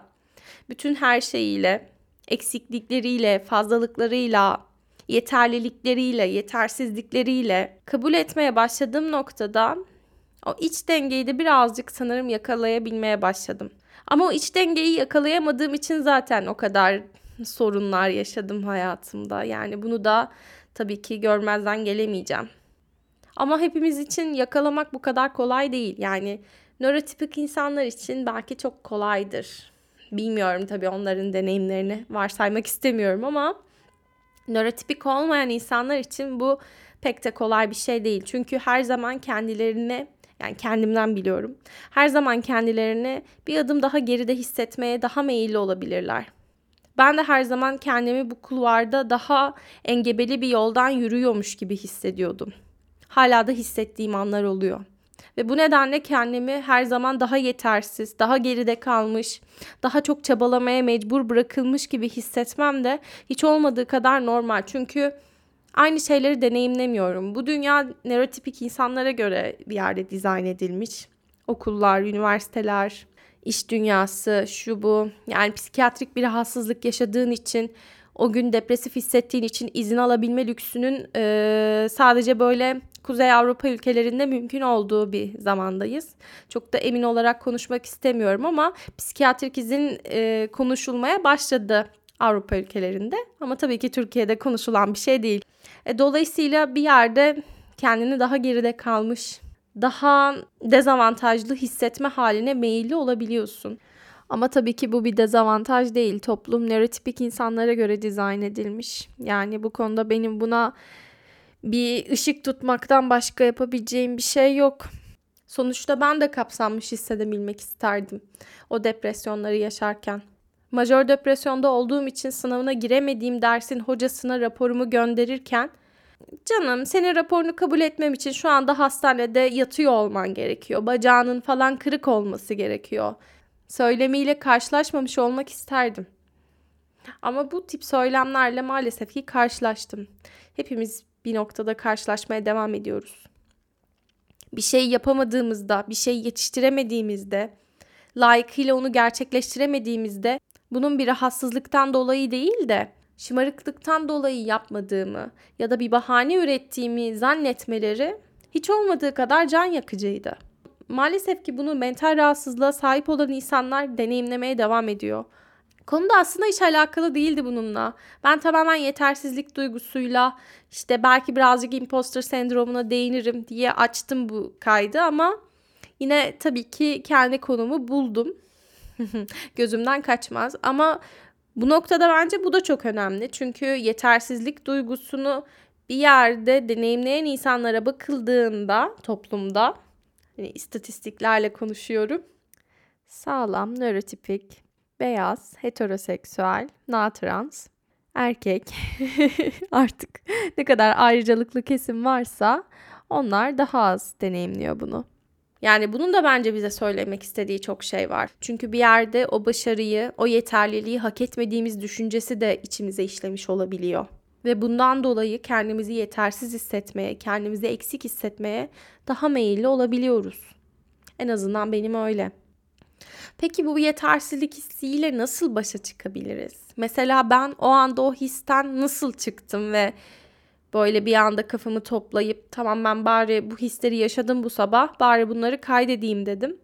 bütün 0.69 0.95
her 0.95 1.21
şeyiyle, 1.21 1.89
eksiklikleriyle, 2.29 3.39
fazlalıklarıyla, 3.39 4.61
yeterlilikleriyle, 5.09 6.25
yetersizlikleriyle 6.27 7.79
kabul 7.85 8.15
etmeye 8.15 8.57
başladığım 8.57 9.13
noktada 9.13 9.77
o 10.47 10.55
iç 10.61 10.89
dengeyi 10.89 11.27
de 11.27 11.39
birazcık 11.39 11.91
sanırım 11.91 12.29
yakalayabilmeye 12.29 13.23
başladım. 13.23 13.71
Ama 14.07 14.27
o 14.27 14.33
iç 14.33 14.55
dengeyi 14.55 14.99
yakalayamadığım 14.99 15.75
için 15.75 16.03
zaten 16.03 16.47
o 16.47 16.57
kadar 16.57 17.03
sorunlar 17.45 18.09
yaşadım 18.09 18.63
hayatımda. 18.63 19.45
Yani 19.45 19.83
bunu 19.83 20.05
da 20.05 20.33
tabii 20.75 21.03
ki 21.03 21.21
görmezden 21.21 21.85
gelemeyeceğim. 21.85 22.49
Ama 23.37 23.61
hepimiz 23.61 23.99
için 23.99 24.35
yakalamak 24.35 24.93
bu 24.93 25.03
kadar 25.03 25.33
kolay 25.33 25.73
değil. 25.73 25.95
Yani 25.99 26.41
nörotipik 26.81 27.39
insanlar 27.39 27.85
için 27.85 28.27
belki 28.27 28.57
çok 28.57 28.85
kolaydır. 28.85 29.73
Bilmiyorum 30.13 30.67
tabii 30.67 30.89
onların 30.89 31.33
deneyimlerini 31.33 32.05
varsaymak 32.11 32.67
istemiyorum 32.67 33.25
ama 33.25 33.55
nörotipik 34.49 35.07
olmayan 35.07 35.51
insanlar 35.51 35.99
için 35.99 36.41
bu 36.41 36.59
pek 37.01 37.25
de 37.25 37.31
kolay 37.31 37.71
bir 37.71 37.75
şey 37.75 38.05
değil. 38.05 38.23
Çünkü 38.25 38.59
her 38.59 38.83
zaman 38.83 39.19
kendilerini 39.19 40.07
yani 40.41 40.57
kendimden 40.57 41.17
biliyorum. 41.17 41.55
Her 41.91 42.09
zaman 42.09 42.41
kendilerini 42.41 43.23
bir 43.47 43.59
adım 43.59 43.83
daha 43.83 43.99
geride 43.99 44.35
hissetmeye 44.35 45.03
daha 45.03 45.23
meyilli 45.23 45.59
olabilirler. 45.59 46.27
Ben 46.99 47.19
de 47.19 47.23
her 47.23 47.43
zaman 47.43 47.77
kendimi 47.77 48.31
bu 48.31 48.41
kulvarda 48.41 49.11
daha 49.11 49.55
engebeli 49.85 50.41
bir 50.41 50.49
yoldan 50.49 50.89
yürüyormuş 50.89 51.57
gibi 51.57 51.77
hissediyordum. 51.77 52.53
Hala 53.09 53.47
da 53.47 53.53
hissettiğim 53.53 54.15
anlar 54.15 54.45
oluyor. 54.45 54.81
Ve 55.39 55.49
bu 55.49 55.57
nedenle 55.57 56.01
kendimi 56.01 56.53
her 56.53 56.85
zaman 56.85 57.21
daha 57.21 57.37
yetersiz, 57.37 58.19
daha 58.19 58.37
geride 58.37 58.81
kalmış, 58.81 59.41
daha 59.83 60.01
çok 60.01 60.25
çabalamaya 60.25 60.83
mecbur 60.83 61.29
bırakılmış 61.29 61.87
gibi 61.87 62.09
hissetmem 62.09 62.85
de 62.85 62.99
hiç 63.31 63.45
olmadığı 63.45 63.87
kadar 63.87 64.27
normal. 64.27 64.63
Çünkü 64.67 65.15
aynı 65.75 66.01
şeyleri 66.01 66.43
deneyimlemiyorum. 66.43 67.35
Bu 67.35 67.47
dünya 67.47 67.89
nörotipik 68.05 68.63
insanlara 68.63 69.11
göre 69.11 69.57
bir 69.67 69.75
yerde 69.75 70.11
dizayn 70.11 70.45
edilmiş. 70.45 71.09
Okullar, 71.47 72.01
üniversiteler, 72.01 73.07
iş 73.45 73.69
dünyası, 73.69 74.45
şu 74.49 74.83
bu. 74.83 75.09
Yani 75.27 75.53
psikiyatrik 75.53 76.17
bir 76.17 76.23
rahatsızlık 76.23 76.85
yaşadığın 76.85 77.31
için, 77.31 77.73
o 78.15 78.33
gün 78.33 78.53
depresif 78.53 78.97
hissettiğin 78.97 79.45
için 79.45 79.71
izin 79.75 79.97
alabilme 79.97 80.47
lüksünün 80.47 81.07
e, 81.17 81.87
sadece 81.91 82.39
böyle 82.39 82.81
Kuzey 83.03 83.33
Avrupa 83.33 83.69
ülkelerinde 83.69 84.27
mümkün 84.27 84.61
olduğu 84.61 85.13
bir 85.13 85.39
zamandayız. 85.39 86.09
Çok 86.49 86.73
da 86.73 86.79
emin 86.79 87.03
olarak 87.03 87.43
konuşmak 87.43 87.87
istemiyorum 87.87 88.47
ama 88.47 88.73
psikiyatrik 88.99 89.59
izin 89.59 90.01
e, 90.05 90.49
konuşulmaya 90.53 91.25
başladı 91.25 91.87
Avrupa 92.21 92.57
ülkelerinde. 92.57 93.17
Ama 93.41 93.57
tabii 93.57 93.79
ki 93.79 93.91
Türkiye'de 93.91 94.39
konuşulan 94.39 94.95
bir 94.95 94.99
şey 94.99 95.23
değil. 95.23 95.45
E, 95.87 95.99
dolayısıyla 95.99 96.75
bir 96.75 96.83
yerde 96.83 97.43
kendini 97.77 98.21
daha 98.21 98.37
geride 98.37 98.77
kalmış, 98.77 99.41
daha 99.81 100.35
dezavantajlı 100.63 101.55
hissetme 101.55 102.09
haline 102.09 102.55
meyilli 102.55 102.95
olabiliyorsun. 102.95 103.79
Ama 104.29 104.49
tabii 104.49 104.73
ki 104.73 104.93
bu 104.93 105.05
bir 105.05 105.17
dezavantaj 105.17 105.95
değil. 105.95 106.19
Toplum 106.19 106.69
nörotipik 106.69 107.21
insanlara 107.21 107.73
göre 107.73 108.03
dizayn 108.03 108.43
edilmiş. 108.43 109.09
Yani 109.19 109.63
bu 109.63 109.71
konuda 109.71 110.11
benim 110.11 110.41
buna 110.41 110.73
bir 111.65 112.11
ışık 112.11 112.45
tutmaktan 112.45 113.11
başka 113.11 113.45
yapabileceğim 113.45 114.17
bir 114.17 114.23
şey 114.23 114.57
yok. 114.57 114.87
Sonuçta 115.47 116.01
ben 116.01 116.21
de 116.21 116.31
kapsanmış 116.31 116.93
hissedebilmek 116.93 117.61
isterdim 117.61 118.21
o 118.71 118.85
depresyonları 118.85 119.57
yaşarken. 119.57 120.23
Majör 120.71 121.09
depresyonda 121.09 121.71
olduğum 121.71 122.07
için 122.07 122.31
sınavına 122.31 122.73
giremediğim 122.73 123.43
dersin 123.43 123.81
hocasına 123.81 124.41
raporumu 124.41 124.91
gönderirken 124.91 125.71
canım 126.47 126.87
senin 126.87 127.15
raporunu 127.15 127.57
kabul 127.57 127.81
etmem 127.81 128.15
için 128.15 128.33
şu 128.33 128.49
anda 128.49 128.79
hastanede 128.79 129.41
yatıyor 129.41 129.93
olman 129.93 130.35
gerekiyor. 130.35 130.87
Bacağının 130.87 131.41
falan 131.41 131.77
kırık 131.77 132.09
olması 132.09 132.55
gerekiyor. 132.55 133.15
Söylemiyle 133.69 134.39
karşılaşmamış 134.39 135.19
olmak 135.19 135.49
isterdim. 135.49 136.07
Ama 137.23 137.51
bu 137.51 137.67
tip 137.67 137.85
söylemlerle 137.85 138.63
maalesef 138.63 139.13
ki 139.13 139.27
karşılaştım. 139.27 140.07
Hepimiz 140.57 141.05
bir 141.25 141.35
noktada 141.35 141.77
karşılaşmaya 141.77 142.47
devam 142.47 142.75
ediyoruz. 142.75 143.25
Bir 144.53 144.63
şey 144.63 144.89
yapamadığımızda, 144.89 145.85
bir 145.89 145.95
şey 145.95 146.21
yetiştiremediğimizde, 146.21 147.51
layıkıyla 148.17 148.75
onu 148.75 148.93
gerçekleştiremediğimizde 148.93 150.41
bunun 150.73 150.99
bir 150.99 151.07
rahatsızlıktan 151.07 151.95
dolayı 151.95 152.31
değil 152.31 152.69
de 152.69 152.93
şımarıklıktan 153.17 154.09
dolayı 154.09 154.45
yapmadığımı 154.45 155.31
ya 155.59 155.71
da 155.71 155.81
bir 155.81 155.91
bahane 155.91 156.35
ürettiğimi 156.35 157.19
zannetmeleri 157.19 158.17
hiç 158.51 158.71
olmadığı 158.71 159.15
kadar 159.15 159.47
can 159.47 159.65
yakıcıydı. 159.65 160.39
Maalesef 160.89 161.45
ki 161.45 161.59
bunu 161.59 161.75
mental 161.75 162.17
rahatsızlığa 162.17 162.73
sahip 162.73 163.09
olan 163.09 163.31
insanlar 163.31 163.99
deneyimlemeye 163.99 164.59
devam 164.59 164.89
ediyor. 164.89 165.25
Konu 165.87 166.09
da 166.09 166.15
aslında 166.17 166.47
hiç 166.47 166.63
alakalı 166.63 167.15
değildi 167.15 167.45
bununla. 167.45 167.95
Ben 168.25 168.41
tamamen 168.41 168.75
yetersizlik 168.75 169.57
duygusuyla 169.57 170.37
işte 170.71 171.03
belki 171.03 171.37
birazcık 171.37 171.75
imposter 171.75 172.23
sendromuna 172.23 172.91
değinirim 172.91 173.47
diye 173.49 173.73
açtım 173.73 174.29
bu 174.29 174.53
kaydı 174.61 175.01
ama 175.01 175.37
yine 176.01 176.39
tabii 176.39 176.71
ki 176.71 177.03
kendi 177.05 177.39
konumu 177.39 177.89
buldum. 177.89 178.37
Gözümden 179.57 180.03
kaçmaz 180.03 180.55
ama 180.63 181.01
bu 181.57 181.69
noktada 181.69 182.09
bence 182.09 182.45
bu 182.45 182.53
da 182.53 182.63
çok 182.63 182.87
önemli. 182.87 183.31
Çünkü 183.31 183.65
yetersizlik 183.65 184.67
duygusunu 184.67 185.47
bir 185.89 185.95
yerde 185.95 186.69
deneyimleyen 186.69 187.25
insanlara 187.25 187.87
bakıldığında 187.87 188.97
toplumda 189.03 189.75
hani 190.37 190.51
istatistiklerle 190.51 191.53
konuşuyorum. 191.53 192.23
Sağlam, 193.07 193.81
nörotipik, 193.81 194.65
beyaz, 195.01 195.55
heteroseksüel, 195.57 196.69
natrans, 196.89 197.67
erkek 198.15 198.63
artık 199.71 200.21
ne 200.59 200.65
kadar 200.65 200.95
ayrıcalıklı 200.97 201.63
kesim 201.63 202.05
varsa 202.05 202.65
onlar 203.11 203.59
daha 203.59 203.83
az 203.83 204.15
deneyimliyor 204.21 204.81
bunu. 204.81 205.05
Yani 205.63 205.93
bunun 205.93 206.13
da 206.13 206.25
bence 206.25 206.55
bize 206.55 206.71
söylemek 206.71 207.23
istediği 207.23 207.61
çok 207.61 207.85
şey 207.85 208.11
var. 208.11 208.31
Çünkü 208.41 208.73
bir 208.73 208.79
yerde 208.79 209.27
o 209.27 209.45
başarıyı, 209.45 210.13
o 210.19 210.27
yeterliliği 210.27 210.99
hak 210.99 211.21
etmediğimiz 211.21 211.81
düşüncesi 211.81 212.41
de 212.41 212.61
içimize 212.63 213.05
işlemiş 213.05 213.51
olabiliyor. 213.51 214.07
Ve 214.45 214.63
bundan 214.63 215.05
dolayı 215.05 215.43
kendimizi 215.43 215.93
yetersiz 215.93 216.55
hissetmeye, 216.55 217.19
kendimizi 217.19 217.67
eksik 217.67 218.05
hissetmeye 218.05 218.69
daha 219.09 219.29
meyilli 219.29 219.67
olabiliyoruz. 219.67 220.41
En 221.19 221.29
azından 221.29 221.73
benim 221.73 221.95
öyle. 221.95 222.31
Peki 223.39 223.67
bu 223.67 223.79
yetersizlik 223.79 224.55
hissiyle 224.55 225.19
nasıl 225.19 225.55
başa 225.55 225.79
çıkabiliriz? 225.79 226.61
Mesela 226.77 227.31
ben 227.31 227.55
o 227.59 227.67
anda 227.67 228.03
o 228.03 228.15
histen 228.15 228.81
nasıl 228.81 229.13
çıktım 229.13 229.73
ve 229.73 229.93
böyle 230.75 231.07
bir 231.07 231.15
anda 231.15 231.49
kafamı 231.49 231.81
toplayıp 231.81 232.53
tamam 232.53 232.85
ben 232.85 233.05
bari 233.05 233.51
bu 233.51 233.57
hisleri 233.57 233.97
yaşadım 233.97 234.43
bu 234.43 234.51
sabah 234.51 235.01
bari 235.01 235.29
bunları 235.29 235.61
kaydedeyim 235.61 236.27
dedim. 236.27 236.57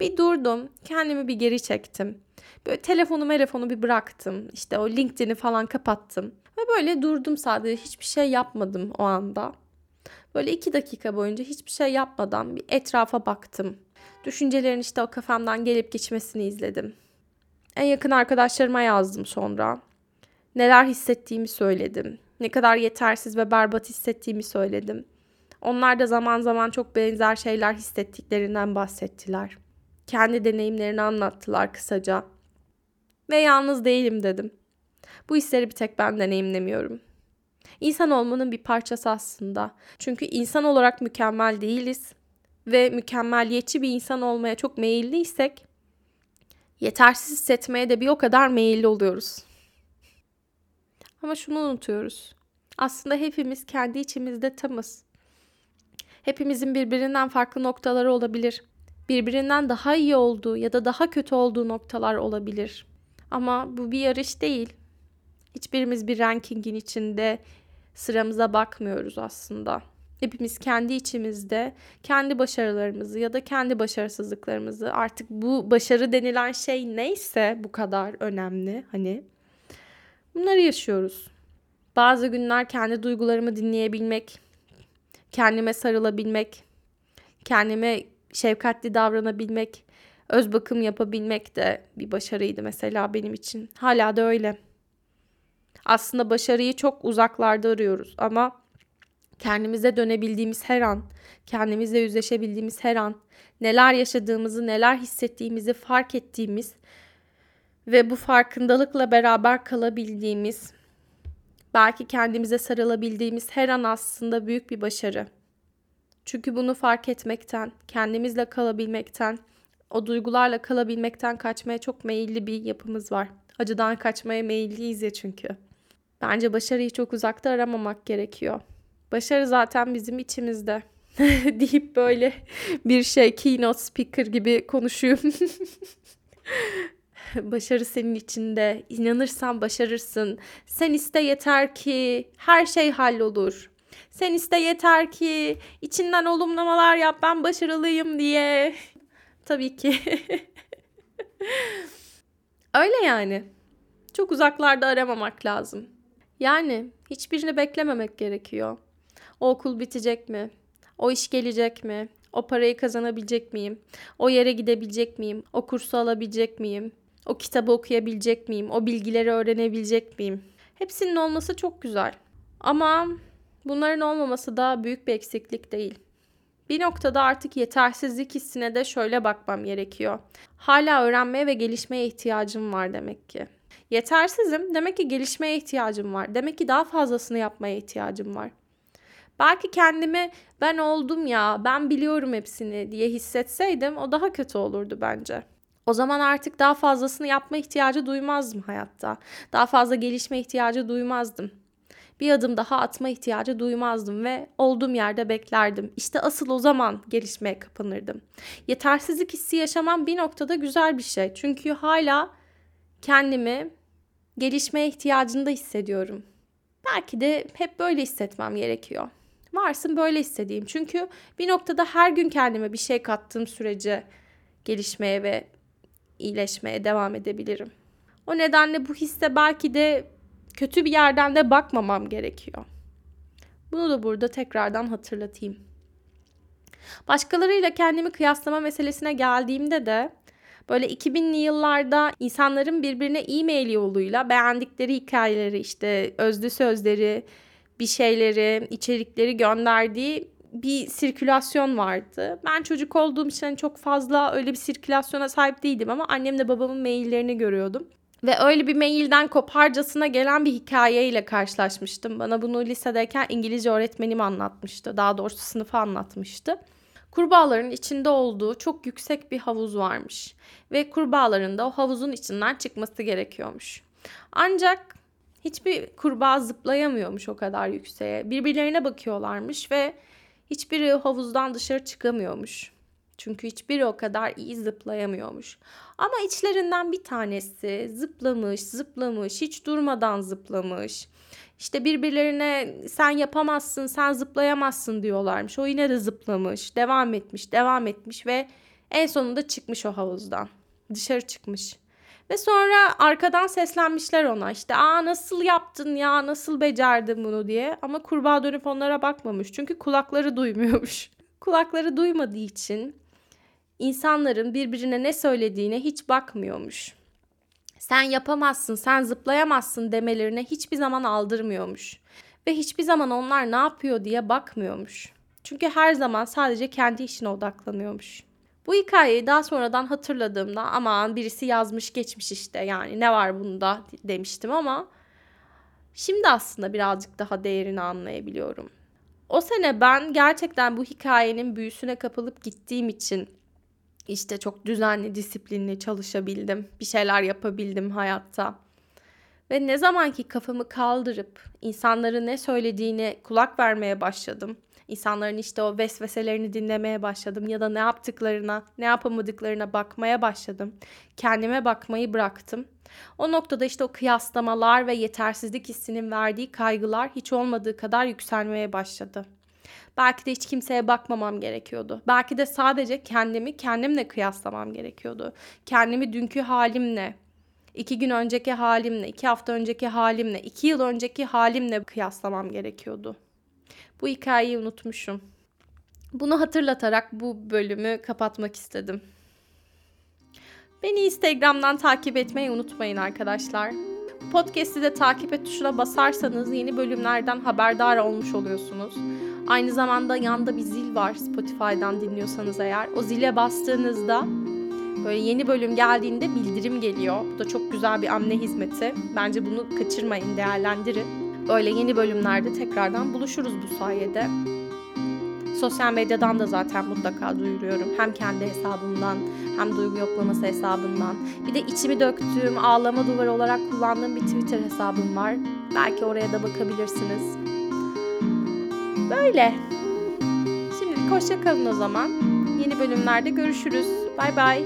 Bir 0.00 0.16
durdum, 0.16 0.68
kendimi 0.84 1.28
bir 1.28 1.34
geri 1.34 1.62
çektim. 1.62 2.18
Böyle 2.66 2.80
telefonu 2.80 3.28
telefonu 3.28 3.70
bir 3.70 3.82
bıraktım. 3.82 4.48
İşte 4.52 4.78
o 4.78 4.88
LinkedIn'i 4.88 5.34
falan 5.34 5.66
kapattım. 5.66 6.34
Ve 6.58 6.62
böyle 6.76 7.02
durdum 7.02 7.36
sadece 7.36 7.82
hiçbir 7.82 8.04
şey 8.04 8.30
yapmadım 8.30 8.92
o 8.98 9.02
anda. 9.02 9.52
Böyle 10.34 10.52
iki 10.52 10.72
dakika 10.72 11.16
boyunca 11.16 11.44
hiçbir 11.44 11.70
şey 11.70 11.92
yapmadan 11.92 12.56
bir 12.56 12.64
etrafa 12.68 13.26
baktım. 13.26 13.76
Düşüncelerin 14.24 14.80
işte 14.80 15.02
o 15.02 15.06
kafamdan 15.06 15.64
gelip 15.64 15.92
geçmesini 15.92 16.44
izledim. 16.44 16.94
En 17.76 17.84
yakın 17.84 18.10
arkadaşlarıma 18.10 18.82
yazdım 18.82 19.26
sonra. 19.26 19.80
Neler 20.54 20.84
hissettiğimi 20.84 21.48
söyledim. 21.48 22.18
Ne 22.40 22.48
kadar 22.48 22.76
yetersiz 22.76 23.36
ve 23.36 23.50
berbat 23.50 23.88
hissettiğimi 23.88 24.42
söyledim. 24.42 25.04
Onlar 25.62 25.98
da 25.98 26.06
zaman 26.06 26.40
zaman 26.40 26.70
çok 26.70 26.96
benzer 26.96 27.36
şeyler 27.36 27.74
hissettiklerinden 27.74 28.74
bahsettiler. 28.74 29.58
Kendi 30.06 30.44
deneyimlerini 30.44 31.02
anlattılar 31.02 31.72
kısaca. 31.72 32.24
Ve 33.30 33.36
yalnız 33.36 33.84
değilim 33.84 34.22
dedim. 34.22 34.50
Bu 35.28 35.36
hisleri 35.36 35.66
bir 35.66 35.74
tek 35.74 35.98
ben 35.98 36.18
deneyimlemiyorum. 36.18 37.00
İnsan 37.80 38.10
olmanın 38.10 38.52
bir 38.52 38.62
parçası 38.62 39.10
aslında. 39.10 39.74
Çünkü 39.98 40.24
insan 40.24 40.64
olarak 40.64 41.00
mükemmel 41.00 41.60
değiliz 41.60 42.12
ve 42.66 42.90
mükemmeliyetçi 42.90 43.82
bir 43.82 43.90
insan 43.90 44.22
olmaya 44.22 44.54
çok 44.54 44.78
meyilliysek 44.78 45.64
yetersiz 46.80 47.38
hissetmeye 47.38 47.90
de 47.90 48.00
bir 48.00 48.08
o 48.08 48.18
kadar 48.18 48.48
meyilli 48.48 48.86
oluyoruz. 48.86 49.47
Ama 51.22 51.34
şunu 51.34 51.58
unutuyoruz. 51.58 52.34
Aslında 52.78 53.16
hepimiz 53.16 53.66
kendi 53.66 53.98
içimizde 53.98 54.56
tamız. 54.56 55.04
Hepimizin 56.22 56.74
birbirinden 56.74 57.28
farklı 57.28 57.62
noktaları 57.62 58.12
olabilir. 58.12 58.64
Birbirinden 59.08 59.68
daha 59.68 59.96
iyi 59.96 60.16
olduğu 60.16 60.56
ya 60.56 60.72
da 60.72 60.84
daha 60.84 61.10
kötü 61.10 61.34
olduğu 61.34 61.68
noktalar 61.68 62.14
olabilir. 62.14 62.86
Ama 63.30 63.76
bu 63.76 63.92
bir 63.92 63.98
yarış 63.98 64.40
değil. 64.42 64.72
Hiçbirimiz 65.54 66.06
bir 66.06 66.18
rankingin 66.18 66.74
içinde 66.74 67.38
sıramıza 67.94 68.52
bakmıyoruz 68.52 69.18
aslında. 69.18 69.82
Hepimiz 70.20 70.58
kendi 70.58 70.92
içimizde 70.92 71.74
kendi 72.02 72.38
başarılarımızı 72.38 73.18
ya 73.18 73.32
da 73.32 73.44
kendi 73.44 73.78
başarısızlıklarımızı 73.78 74.92
artık 74.92 75.30
bu 75.30 75.70
başarı 75.70 76.12
denilen 76.12 76.52
şey 76.52 76.96
neyse 76.96 77.58
bu 77.64 77.72
kadar 77.72 78.16
önemli 78.20 78.84
hani 78.90 79.24
bunları 80.38 80.60
yaşıyoruz. 80.60 81.28
Bazı 81.96 82.26
günler 82.26 82.68
kendi 82.68 83.02
duygularımı 83.02 83.56
dinleyebilmek, 83.56 84.40
kendime 85.32 85.72
sarılabilmek, 85.72 86.64
kendime 87.44 88.02
şefkatli 88.32 88.94
davranabilmek, 88.94 89.84
öz 90.28 90.52
bakım 90.52 90.82
yapabilmek 90.82 91.56
de 91.56 91.82
bir 91.96 92.12
başarıydı 92.12 92.62
mesela 92.62 93.14
benim 93.14 93.34
için. 93.34 93.68
Hala 93.78 94.16
da 94.16 94.22
öyle. 94.22 94.58
Aslında 95.84 96.30
başarıyı 96.30 96.72
çok 96.72 97.04
uzaklarda 97.04 97.68
arıyoruz 97.68 98.14
ama 98.18 98.62
kendimize 99.38 99.96
dönebildiğimiz 99.96 100.64
her 100.64 100.80
an, 100.80 101.02
kendimizle 101.46 101.98
yüzleşebildiğimiz 101.98 102.84
her 102.84 102.96
an, 102.96 103.14
neler 103.60 103.94
yaşadığımızı, 103.94 104.66
neler 104.66 104.96
hissettiğimizi 104.96 105.72
fark 105.72 106.14
ettiğimiz 106.14 106.74
ve 107.88 108.10
bu 108.10 108.16
farkındalıkla 108.16 109.10
beraber 109.10 109.64
kalabildiğimiz, 109.64 110.72
belki 111.74 112.06
kendimize 112.06 112.58
sarılabildiğimiz 112.58 113.50
her 113.50 113.68
an 113.68 113.84
aslında 113.84 114.46
büyük 114.46 114.70
bir 114.70 114.80
başarı. 114.80 115.26
Çünkü 116.24 116.56
bunu 116.56 116.74
fark 116.74 117.08
etmekten, 117.08 117.72
kendimizle 117.88 118.44
kalabilmekten, 118.44 119.38
o 119.90 120.06
duygularla 120.06 120.62
kalabilmekten 120.62 121.36
kaçmaya 121.36 121.78
çok 121.78 122.04
meyilli 122.04 122.46
bir 122.46 122.62
yapımız 122.62 123.12
var. 123.12 123.28
Acıdan 123.58 123.96
kaçmaya 123.96 124.42
meyilliyiz 124.42 125.02
ya 125.02 125.10
çünkü. 125.10 125.48
Bence 126.20 126.52
başarıyı 126.52 126.90
çok 126.90 127.12
uzakta 127.12 127.50
aramamak 127.50 128.06
gerekiyor. 128.06 128.60
Başarı 129.12 129.46
zaten 129.46 129.94
bizim 129.94 130.18
içimizde. 130.18 130.82
deyip 131.60 131.96
böyle 131.96 132.32
bir 132.84 133.02
şey 133.02 133.34
keynote 133.34 133.78
speaker 133.78 134.26
gibi 134.26 134.66
konuşuyorum. 134.66 135.32
Başarı 137.42 137.84
senin 137.84 138.14
içinde. 138.14 138.82
İnanırsan 138.88 139.60
başarırsın. 139.60 140.38
Sen 140.66 140.92
iste 140.92 141.20
yeter 141.20 141.74
ki 141.74 142.30
her 142.36 142.66
şey 142.66 142.90
hallolur. 142.90 143.70
Sen 144.10 144.34
iste 144.34 144.58
yeter 144.58 145.12
ki 145.12 145.58
içinden 145.82 146.24
olumlamalar 146.24 146.96
yap 146.96 147.18
ben 147.22 147.44
başarılıyım 147.44 148.18
diye. 148.18 148.74
Tabii 149.44 149.76
ki. 149.76 149.94
Öyle 152.74 153.06
yani. 153.06 153.44
Çok 154.14 154.32
uzaklarda 154.32 154.86
aramamak 154.86 155.46
lazım. 155.46 155.88
Yani 156.40 156.90
hiçbirini 157.10 157.56
beklememek 157.56 158.18
gerekiyor. 158.18 158.76
O 159.40 159.50
okul 159.50 159.80
bitecek 159.80 160.28
mi? 160.28 160.50
O 160.98 161.10
iş 161.10 161.28
gelecek 161.28 161.84
mi? 161.84 162.08
O 162.32 162.46
parayı 162.46 162.76
kazanabilecek 162.76 163.52
miyim? 163.52 163.80
O 164.18 164.28
yere 164.28 164.52
gidebilecek 164.52 165.18
miyim? 165.18 165.42
O 165.52 165.66
kursu 165.66 165.96
alabilecek 165.96 166.60
miyim? 166.60 166.92
O 167.28 167.38
kitabı 167.38 167.72
okuyabilecek 167.72 168.48
miyim? 168.48 168.70
O 168.70 168.86
bilgileri 168.86 169.30
öğrenebilecek 169.30 170.18
miyim? 170.18 170.44
Hepsinin 170.74 171.16
olması 171.16 171.56
çok 171.56 171.82
güzel. 171.82 172.12
Ama 172.60 173.08
bunların 173.64 174.00
olmaması 174.00 174.56
da 174.56 174.84
büyük 174.84 175.06
bir 175.06 175.14
eksiklik 175.14 175.72
değil. 175.72 175.98
Bir 176.68 176.80
noktada 176.80 177.22
artık 177.22 177.56
yetersizlik 177.56 178.34
hissine 178.34 178.74
de 178.74 178.84
şöyle 178.84 179.24
bakmam 179.24 179.64
gerekiyor. 179.64 180.18
Hala 180.56 181.04
öğrenmeye 181.04 181.46
ve 181.46 181.54
gelişmeye 181.54 182.06
ihtiyacım 182.06 182.72
var 182.72 182.92
demek 182.92 183.28
ki. 183.28 183.46
Yetersizim 183.90 184.74
demek 184.74 184.96
ki 184.96 185.08
gelişmeye 185.08 185.56
ihtiyacım 185.56 186.14
var. 186.14 186.34
Demek 186.34 186.58
ki 186.58 186.68
daha 186.68 186.84
fazlasını 186.84 187.38
yapmaya 187.38 187.76
ihtiyacım 187.76 188.36
var. 188.36 188.50
Belki 189.38 189.70
kendimi 189.70 190.30
ben 190.60 190.78
oldum 190.78 191.26
ya, 191.26 191.60
ben 191.64 191.90
biliyorum 191.90 192.32
hepsini 192.32 192.92
diye 192.92 193.08
hissetseydim 193.08 193.96
o 193.96 194.12
daha 194.12 194.32
kötü 194.32 194.58
olurdu 194.58 194.98
bence. 195.00 195.42
O 195.88 195.92
zaman 195.92 196.20
artık 196.20 196.58
daha 196.58 196.74
fazlasını 196.74 197.26
yapma 197.26 197.56
ihtiyacı 197.56 198.06
duymazdım 198.06 198.62
hayatta. 198.62 199.16
Daha 199.52 199.66
fazla 199.66 199.94
gelişme 199.94 200.38
ihtiyacı 200.38 200.88
duymazdım. 200.88 201.50
Bir 202.20 202.30
adım 202.30 202.56
daha 202.56 202.78
atma 202.78 203.08
ihtiyacı 203.08 203.58
duymazdım 203.58 204.24
ve 204.24 204.48
olduğum 204.58 204.90
yerde 204.90 205.28
beklerdim. 205.28 205.92
İşte 205.96 206.20
asıl 206.20 206.50
o 206.50 206.58
zaman 206.58 207.02
gelişmeye 207.08 207.58
kapanırdım. 207.58 208.20
Yetersizlik 208.66 209.32
hissi 209.32 209.56
yaşamam 209.56 210.06
bir 210.06 210.16
noktada 210.16 210.54
güzel 210.54 210.98
bir 210.98 211.02
şey. 211.02 211.34
Çünkü 211.34 211.70
hala 211.70 212.30
kendimi 213.02 213.70
gelişmeye 214.38 214.88
ihtiyacında 214.88 215.50
hissediyorum. 215.50 216.22
Belki 216.86 217.20
de 217.20 217.46
hep 217.54 217.78
böyle 217.78 218.02
hissetmem 218.02 218.56
gerekiyor. 218.56 219.08
Varsın 219.52 219.96
böyle 219.96 220.20
istediğim. 220.20 220.64
Çünkü 220.64 221.08
bir 221.38 221.48
noktada 221.48 221.84
her 221.84 222.10
gün 222.10 222.28
kendime 222.28 222.72
bir 222.72 222.78
şey 222.78 223.02
kattığım 223.02 223.46
sürece 223.46 224.04
gelişmeye 224.64 225.22
ve 225.22 225.44
iyileşmeye 226.18 226.84
devam 226.84 227.14
edebilirim. 227.14 227.70
O 228.26 228.38
nedenle 228.38 228.88
bu 228.88 228.94
hisse 228.94 229.36
belki 229.36 229.74
de 229.74 230.04
kötü 230.54 230.84
bir 230.84 230.92
yerden 230.92 231.36
de 231.36 231.50
bakmamam 231.50 232.08
gerekiyor. 232.08 232.64
Bunu 233.72 233.90
da 233.90 234.02
burada 234.02 234.28
tekrardan 234.28 234.86
hatırlatayım. 234.86 235.56
Başkalarıyla 237.08 237.70
kendimi 237.70 238.10
kıyaslama 238.10 238.60
meselesine 238.60 239.12
geldiğimde 239.12 239.86
de 239.86 240.10
böyle 240.68 240.86
2000'li 240.86 241.36
yıllarda 241.36 242.12
insanların 242.20 242.82
birbirine 242.82 243.18
e-mail 243.18 243.70
yoluyla 243.70 244.28
beğendikleri 244.28 244.94
hikayeleri 244.94 245.58
işte 245.58 246.14
özlü 246.18 246.50
sözleri, 246.50 247.22
bir 247.80 247.86
şeyleri, 247.86 248.68
içerikleri 248.70 249.36
gönderdiği 249.36 250.28
bir 250.52 250.86
sirkülasyon 250.86 251.78
vardı. 251.78 252.40
Ben 252.44 252.62
çocuk 252.62 252.96
olduğum 252.96 253.28
için 253.28 253.46
hani 253.46 253.56
çok 253.56 253.78
fazla 253.78 254.32
öyle 254.32 254.50
bir 254.50 254.56
sirkülasyona 254.56 255.28
sahip 255.28 255.62
değildim 255.62 255.90
ama 255.90 256.04
annemle 256.08 256.48
babamın 256.48 256.82
maillerini 256.82 257.38
görüyordum. 257.38 257.86
Ve 258.24 258.38
öyle 258.38 258.66
bir 258.66 258.76
mailden 258.76 259.28
koparcasına 259.28 260.06
gelen 260.06 260.44
bir 260.44 260.52
hikayeyle 260.52 261.24
karşılaşmıştım. 261.24 262.18
Bana 262.18 262.42
bunu 262.42 262.64
lisedeyken 262.64 263.26
İngilizce 263.28 263.70
öğretmenim 263.70 264.20
anlatmıştı. 264.20 264.96
Daha 264.96 265.18
doğrusu 265.18 265.38
sınıfa 265.38 265.78
anlatmıştı. 265.78 266.58
Kurbağaların 267.10 267.70
içinde 267.70 268.08
olduğu 268.08 268.54
çok 268.54 268.86
yüksek 268.86 269.32
bir 269.32 269.38
havuz 269.38 269.76
varmış. 269.76 270.34
Ve 270.72 270.90
kurbağaların 270.90 271.58
da 271.58 271.66
o 271.66 271.70
havuzun 271.70 272.12
içinden 272.12 272.54
çıkması 272.54 273.02
gerekiyormuş. 273.02 273.82
Ancak 274.32 274.94
hiçbir 275.44 275.86
kurbağa 275.96 276.40
zıplayamıyormuş 276.40 277.28
o 277.28 277.36
kadar 277.36 277.68
yükseğe. 277.68 278.30
Birbirlerine 278.30 278.84
bakıyorlarmış 278.84 279.70
ve 279.70 279.94
hiçbiri 280.50 280.92
havuzdan 280.92 281.54
dışarı 281.54 281.84
çıkamıyormuş. 281.84 282.72
Çünkü 283.18 283.46
hiçbiri 283.46 283.86
o 283.86 283.96
kadar 283.96 284.32
iyi 284.36 284.56
zıplayamıyormuş. 284.56 285.58
Ama 285.98 286.14
içlerinden 286.26 286.92
bir 286.92 287.04
tanesi 287.04 287.90
zıplamış, 287.94 288.60
zıplamış, 288.60 289.40
hiç 289.40 289.66
durmadan 289.66 290.20
zıplamış. 290.20 291.08
İşte 291.58 291.84
birbirlerine 291.84 292.74
sen 292.88 293.10
yapamazsın, 293.10 293.86
sen 293.86 294.12
zıplayamazsın 294.12 295.02
diyorlarmış. 295.02 295.58
O 295.58 295.66
yine 295.66 295.90
de 295.90 295.98
zıplamış, 295.98 296.76
devam 296.76 297.14
etmiş, 297.14 297.52
devam 297.52 297.86
etmiş 297.86 298.26
ve 298.26 298.48
en 298.90 299.06
sonunda 299.06 299.48
çıkmış 299.48 299.86
o 299.86 299.92
havuzdan. 299.92 300.48
Dışarı 300.94 301.20
çıkmış. 301.20 301.76
Ve 302.30 302.36
sonra 302.38 302.98
arkadan 302.98 303.46
seslenmişler 303.46 304.24
ona 304.24 304.52
işte 304.52 304.74
aa 304.74 305.04
nasıl 305.04 305.42
yaptın 305.42 305.96
ya 305.96 306.26
nasıl 306.26 306.60
becerdin 306.60 307.24
bunu 307.24 307.48
diye. 307.48 307.78
Ama 307.82 308.02
kurbağa 308.02 308.44
dönüp 308.44 308.66
onlara 308.66 309.02
bakmamış 309.02 309.52
çünkü 309.52 309.78
kulakları 309.78 310.36
duymuyormuş. 310.36 311.10
kulakları 311.40 311.96
duymadığı 311.96 312.36
için 312.36 312.96
insanların 313.78 314.54
birbirine 314.54 315.02
ne 315.02 315.12
söylediğine 315.12 315.80
hiç 315.80 316.08
bakmıyormuş. 316.08 316.94
Sen 317.78 318.02
yapamazsın, 318.02 318.74
sen 318.74 319.02
zıplayamazsın 319.02 319.92
demelerine 319.92 320.44
hiçbir 320.44 320.76
zaman 320.76 321.04
aldırmıyormuş. 321.04 322.00
Ve 322.46 322.54
hiçbir 322.54 322.82
zaman 322.82 323.10
onlar 323.10 323.50
ne 323.50 323.56
yapıyor 323.56 324.04
diye 324.04 324.28
bakmıyormuş. 324.28 325.12
Çünkü 325.44 325.68
her 325.68 325.94
zaman 325.94 326.24
sadece 326.24 326.70
kendi 326.70 327.02
işine 327.02 327.28
odaklanıyormuş. 327.28 328.27
Bu 328.68 328.74
hikayeyi 328.74 329.26
daha 329.26 329.42
sonradan 329.42 329.86
hatırladığımda 329.86 330.62
aman 330.62 331.16
birisi 331.16 331.46
yazmış 331.46 331.92
geçmiş 331.92 332.32
işte 332.32 332.64
yani 332.64 333.00
ne 333.00 333.12
var 333.12 333.40
bunda 333.40 333.82
demiştim 334.04 334.52
ama 334.52 334.88
şimdi 335.94 336.28
aslında 336.28 336.72
birazcık 336.72 337.18
daha 337.18 337.44
değerini 337.44 337.80
anlayabiliyorum. 337.80 338.70
O 339.28 339.40
sene 339.40 339.80
ben 339.80 340.12
gerçekten 340.12 340.76
bu 340.76 340.84
hikayenin 340.84 341.56
büyüsüne 341.56 341.96
kapılıp 341.96 342.42
gittiğim 342.44 342.88
için 342.88 343.28
işte 344.08 344.38
çok 344.38 344.66
düzenli, 344.66 345.14
disiplinli 345.14 345.78
çalışabildim. 345.78 346.68
Bir 346.80 346.84
şeyler 346.84 347.22
yapabildim 347.22 347.90
hayatta. 347.90 348.58
Ve 349.50 349.66
ne 349.66 349.78
zamanki 349.78 350.24
kafamı 350.24 350.68
kaldırıp 350.68 351.44
insanların 351.62 352.26
ne 352.26 352.38
söylediğine 352.38 353.16
kulak 353.22 353.58
vermeye 353.58 354.00
başladım. 354.00 354.56
İnsanların 354.88 355.38
işte 355.38 355.62
o 355.62 355.78
vesveselerini 355.78 356.52
dinlemeye 356.52 357.02
başladım 357.02 357.48
ya 357.48 357.60
da 357.60 357.68
ne 357.68 357.78
yaptıklarına, 357.78 358.62
ne 358.78 358.84
yapamadıklarına 358.84 359.72
bakmaya 359.72 360.22
başladım. 360.22 360.74
Kendime 361.16 361.64
bakmayı 361.64 362.12
bıraktım. 362.12 362.64
O 363.18 363.32
noktada 363.32 363.64
işte 363.64 363.84
o 363.84 363.88
kıyaslamalar 363.88 364.86
ve 364.86 364.94
yetersizlik 364.94 365.68
hissinin 365.68 366.10
verdiği 366.10 366.52
kaygılar 366.52 367.10
hiç 367.16 367.32
olmadığı 367.32 367.76
kadar 367.76 368.06
yükselmeye 368.06 368.72
başladı. 368.72 369.26
Belki 369.96 370.26
de 370.26 370.32
hiç 370.32 370.46
kimseye 370.46 370.86
bakmamam 370.86 371.40
gerekiyordu. 371.40 372.02
Belki 372.06 372.38
de 372.38 372.46
sadece 372.46 373.02
kendimi 373.02 373.56
kendimle 373.56 374.08
kıyaslamam 374.08 374.72
gerekiyordu. 374.72 375.32
Kendimi 375.66 376.12
dünkü 376.12 376.40
halimle, 376.40 377.14
iki 377.74 377.98
gün 377.98 378.10
önceki 378.10 378.52
halimle, 378.52 379.08
iki 379.08 379.26
hafta 379.26 379.52
önceki 379.52 379.88
halimle, 379.88 380.42
iki 380.42 380.66
yıl 380.66 380.80
önceki 380.80 381.24
halimle 381.24 381.84
kıyaslamam 381.84 382.50
gerekiyordu. 382.50 383.16
Bu 384.00 384.08
hikayeyi 384.08 384.58
unutmuşum. 384.58 385.20
Bunu 386.12 386.40
hatırlatarak 386.40 387.12
bu 387.12 387.50
bölümü 387.50 388.02
kapatmak 388.02 388.56
istedim. 388.56 389.00
Beni 390.82 391.00
Instagram'dan 391.00 391.76
takip 391.76 392.16
etmeyi 392.16 392.50
unutmayın 392.50 392.96
arkadaşlar. 392.96 393.72
Podcast'i 394.32 394.82
de 394.82 394.94
takip 394.94 395.32
et 395.32 395.46
tuşuna 395.46 395.78
basarsanız 395.78 396.52
yeni 396.52 396.76
bölümlerden 396.76 397.40
haberdar 397.40 397.96
olmuş 397.96 398.34
oluyorsunuz. 398.34 398.94
Aynı 399.48 399.72
zamanda 399.72 400.16
yanda 400.16 400.56
bir 400.56 400.62
zil 400.62 400.94
var 400.94 401.14
Spotify'dan 401.14 402.00
dinliyorsanız 402.00 402.60
eğer. 402.60 402.88
O 402.96 403.02
zile 403.02 403.36
bastığınızda 403.36 404.24
böyle 405.04 405.18
yeni 405.18 405.46
bölüm 405.46 405.76
geldiğinde 405.76 406.34
bildirim 406.34 406.80
geliyor. 406.80 407.24
Bu 407.34 407.38
da 407.38 407.48
çok 407.48 407.72
güzel 407.72 408.02
bir 408.02 408.08
anne 408.08 408.38
hizmeti. 408.38 408.94
Bence 409.16 409.46
bunu 409.46 409.66
kaçırmayın, 409.78 410.36
değerlendirin. 410.36 411.27
Böyle 411.48 411.70
yeni 411.70 411.96
bölümlerde 411.96 412.52
tekrardan 412.52 413.14
buluşuruz 413.14 413.52
bu 413.62 413.78
sayede. 413.78 414.26
Sosyal 415.60 415.92
medyadan 415.92 416.38
da 416.38 416.46
zaten 416.46 416.84
mutlaka 416.84 417.38
duyuruyorum. 417.38 417.88
Hem 417.96 418.14
kendi 418.14 418.46
hesabımdan 418.46 419.18
hem 419.58 419.76
duygu 419.76 419.98
yoklaması 419.98 420.42
hesabından. 420.42 421.16
Bir 421.46 421.54
de 421.54 421.60
içimi 421.60 422.00
döktüğüm 422.00 422.58
ağlama 422.58 423.06
duvarı 423.06 423.32
olarak 423.32 423.60
kullandığım 423.70 424.16
bir 424.16 424.20
Twitter 424.20 424.60
hesabım 424.60 425.16
var. 425.16 425.34
Belki 425.74 426.04
oraya 426.04 426.32
da 426.32 426.42
bakabilirsiniz. 426.42 427.36
Böyle. 429.10 429.54
Şimdilik 430.78 431.10
hoşça 431.10 431.40
kalın 431.40 431.66
o 431.66 431.74
zaman. 431.74 432.10
Yeni 432.60 432.78
bölümlerde 432.78 433.30
görüşürüz. 433.30 433.86
Bay 434.18 434.36
bay. 434.36 434.64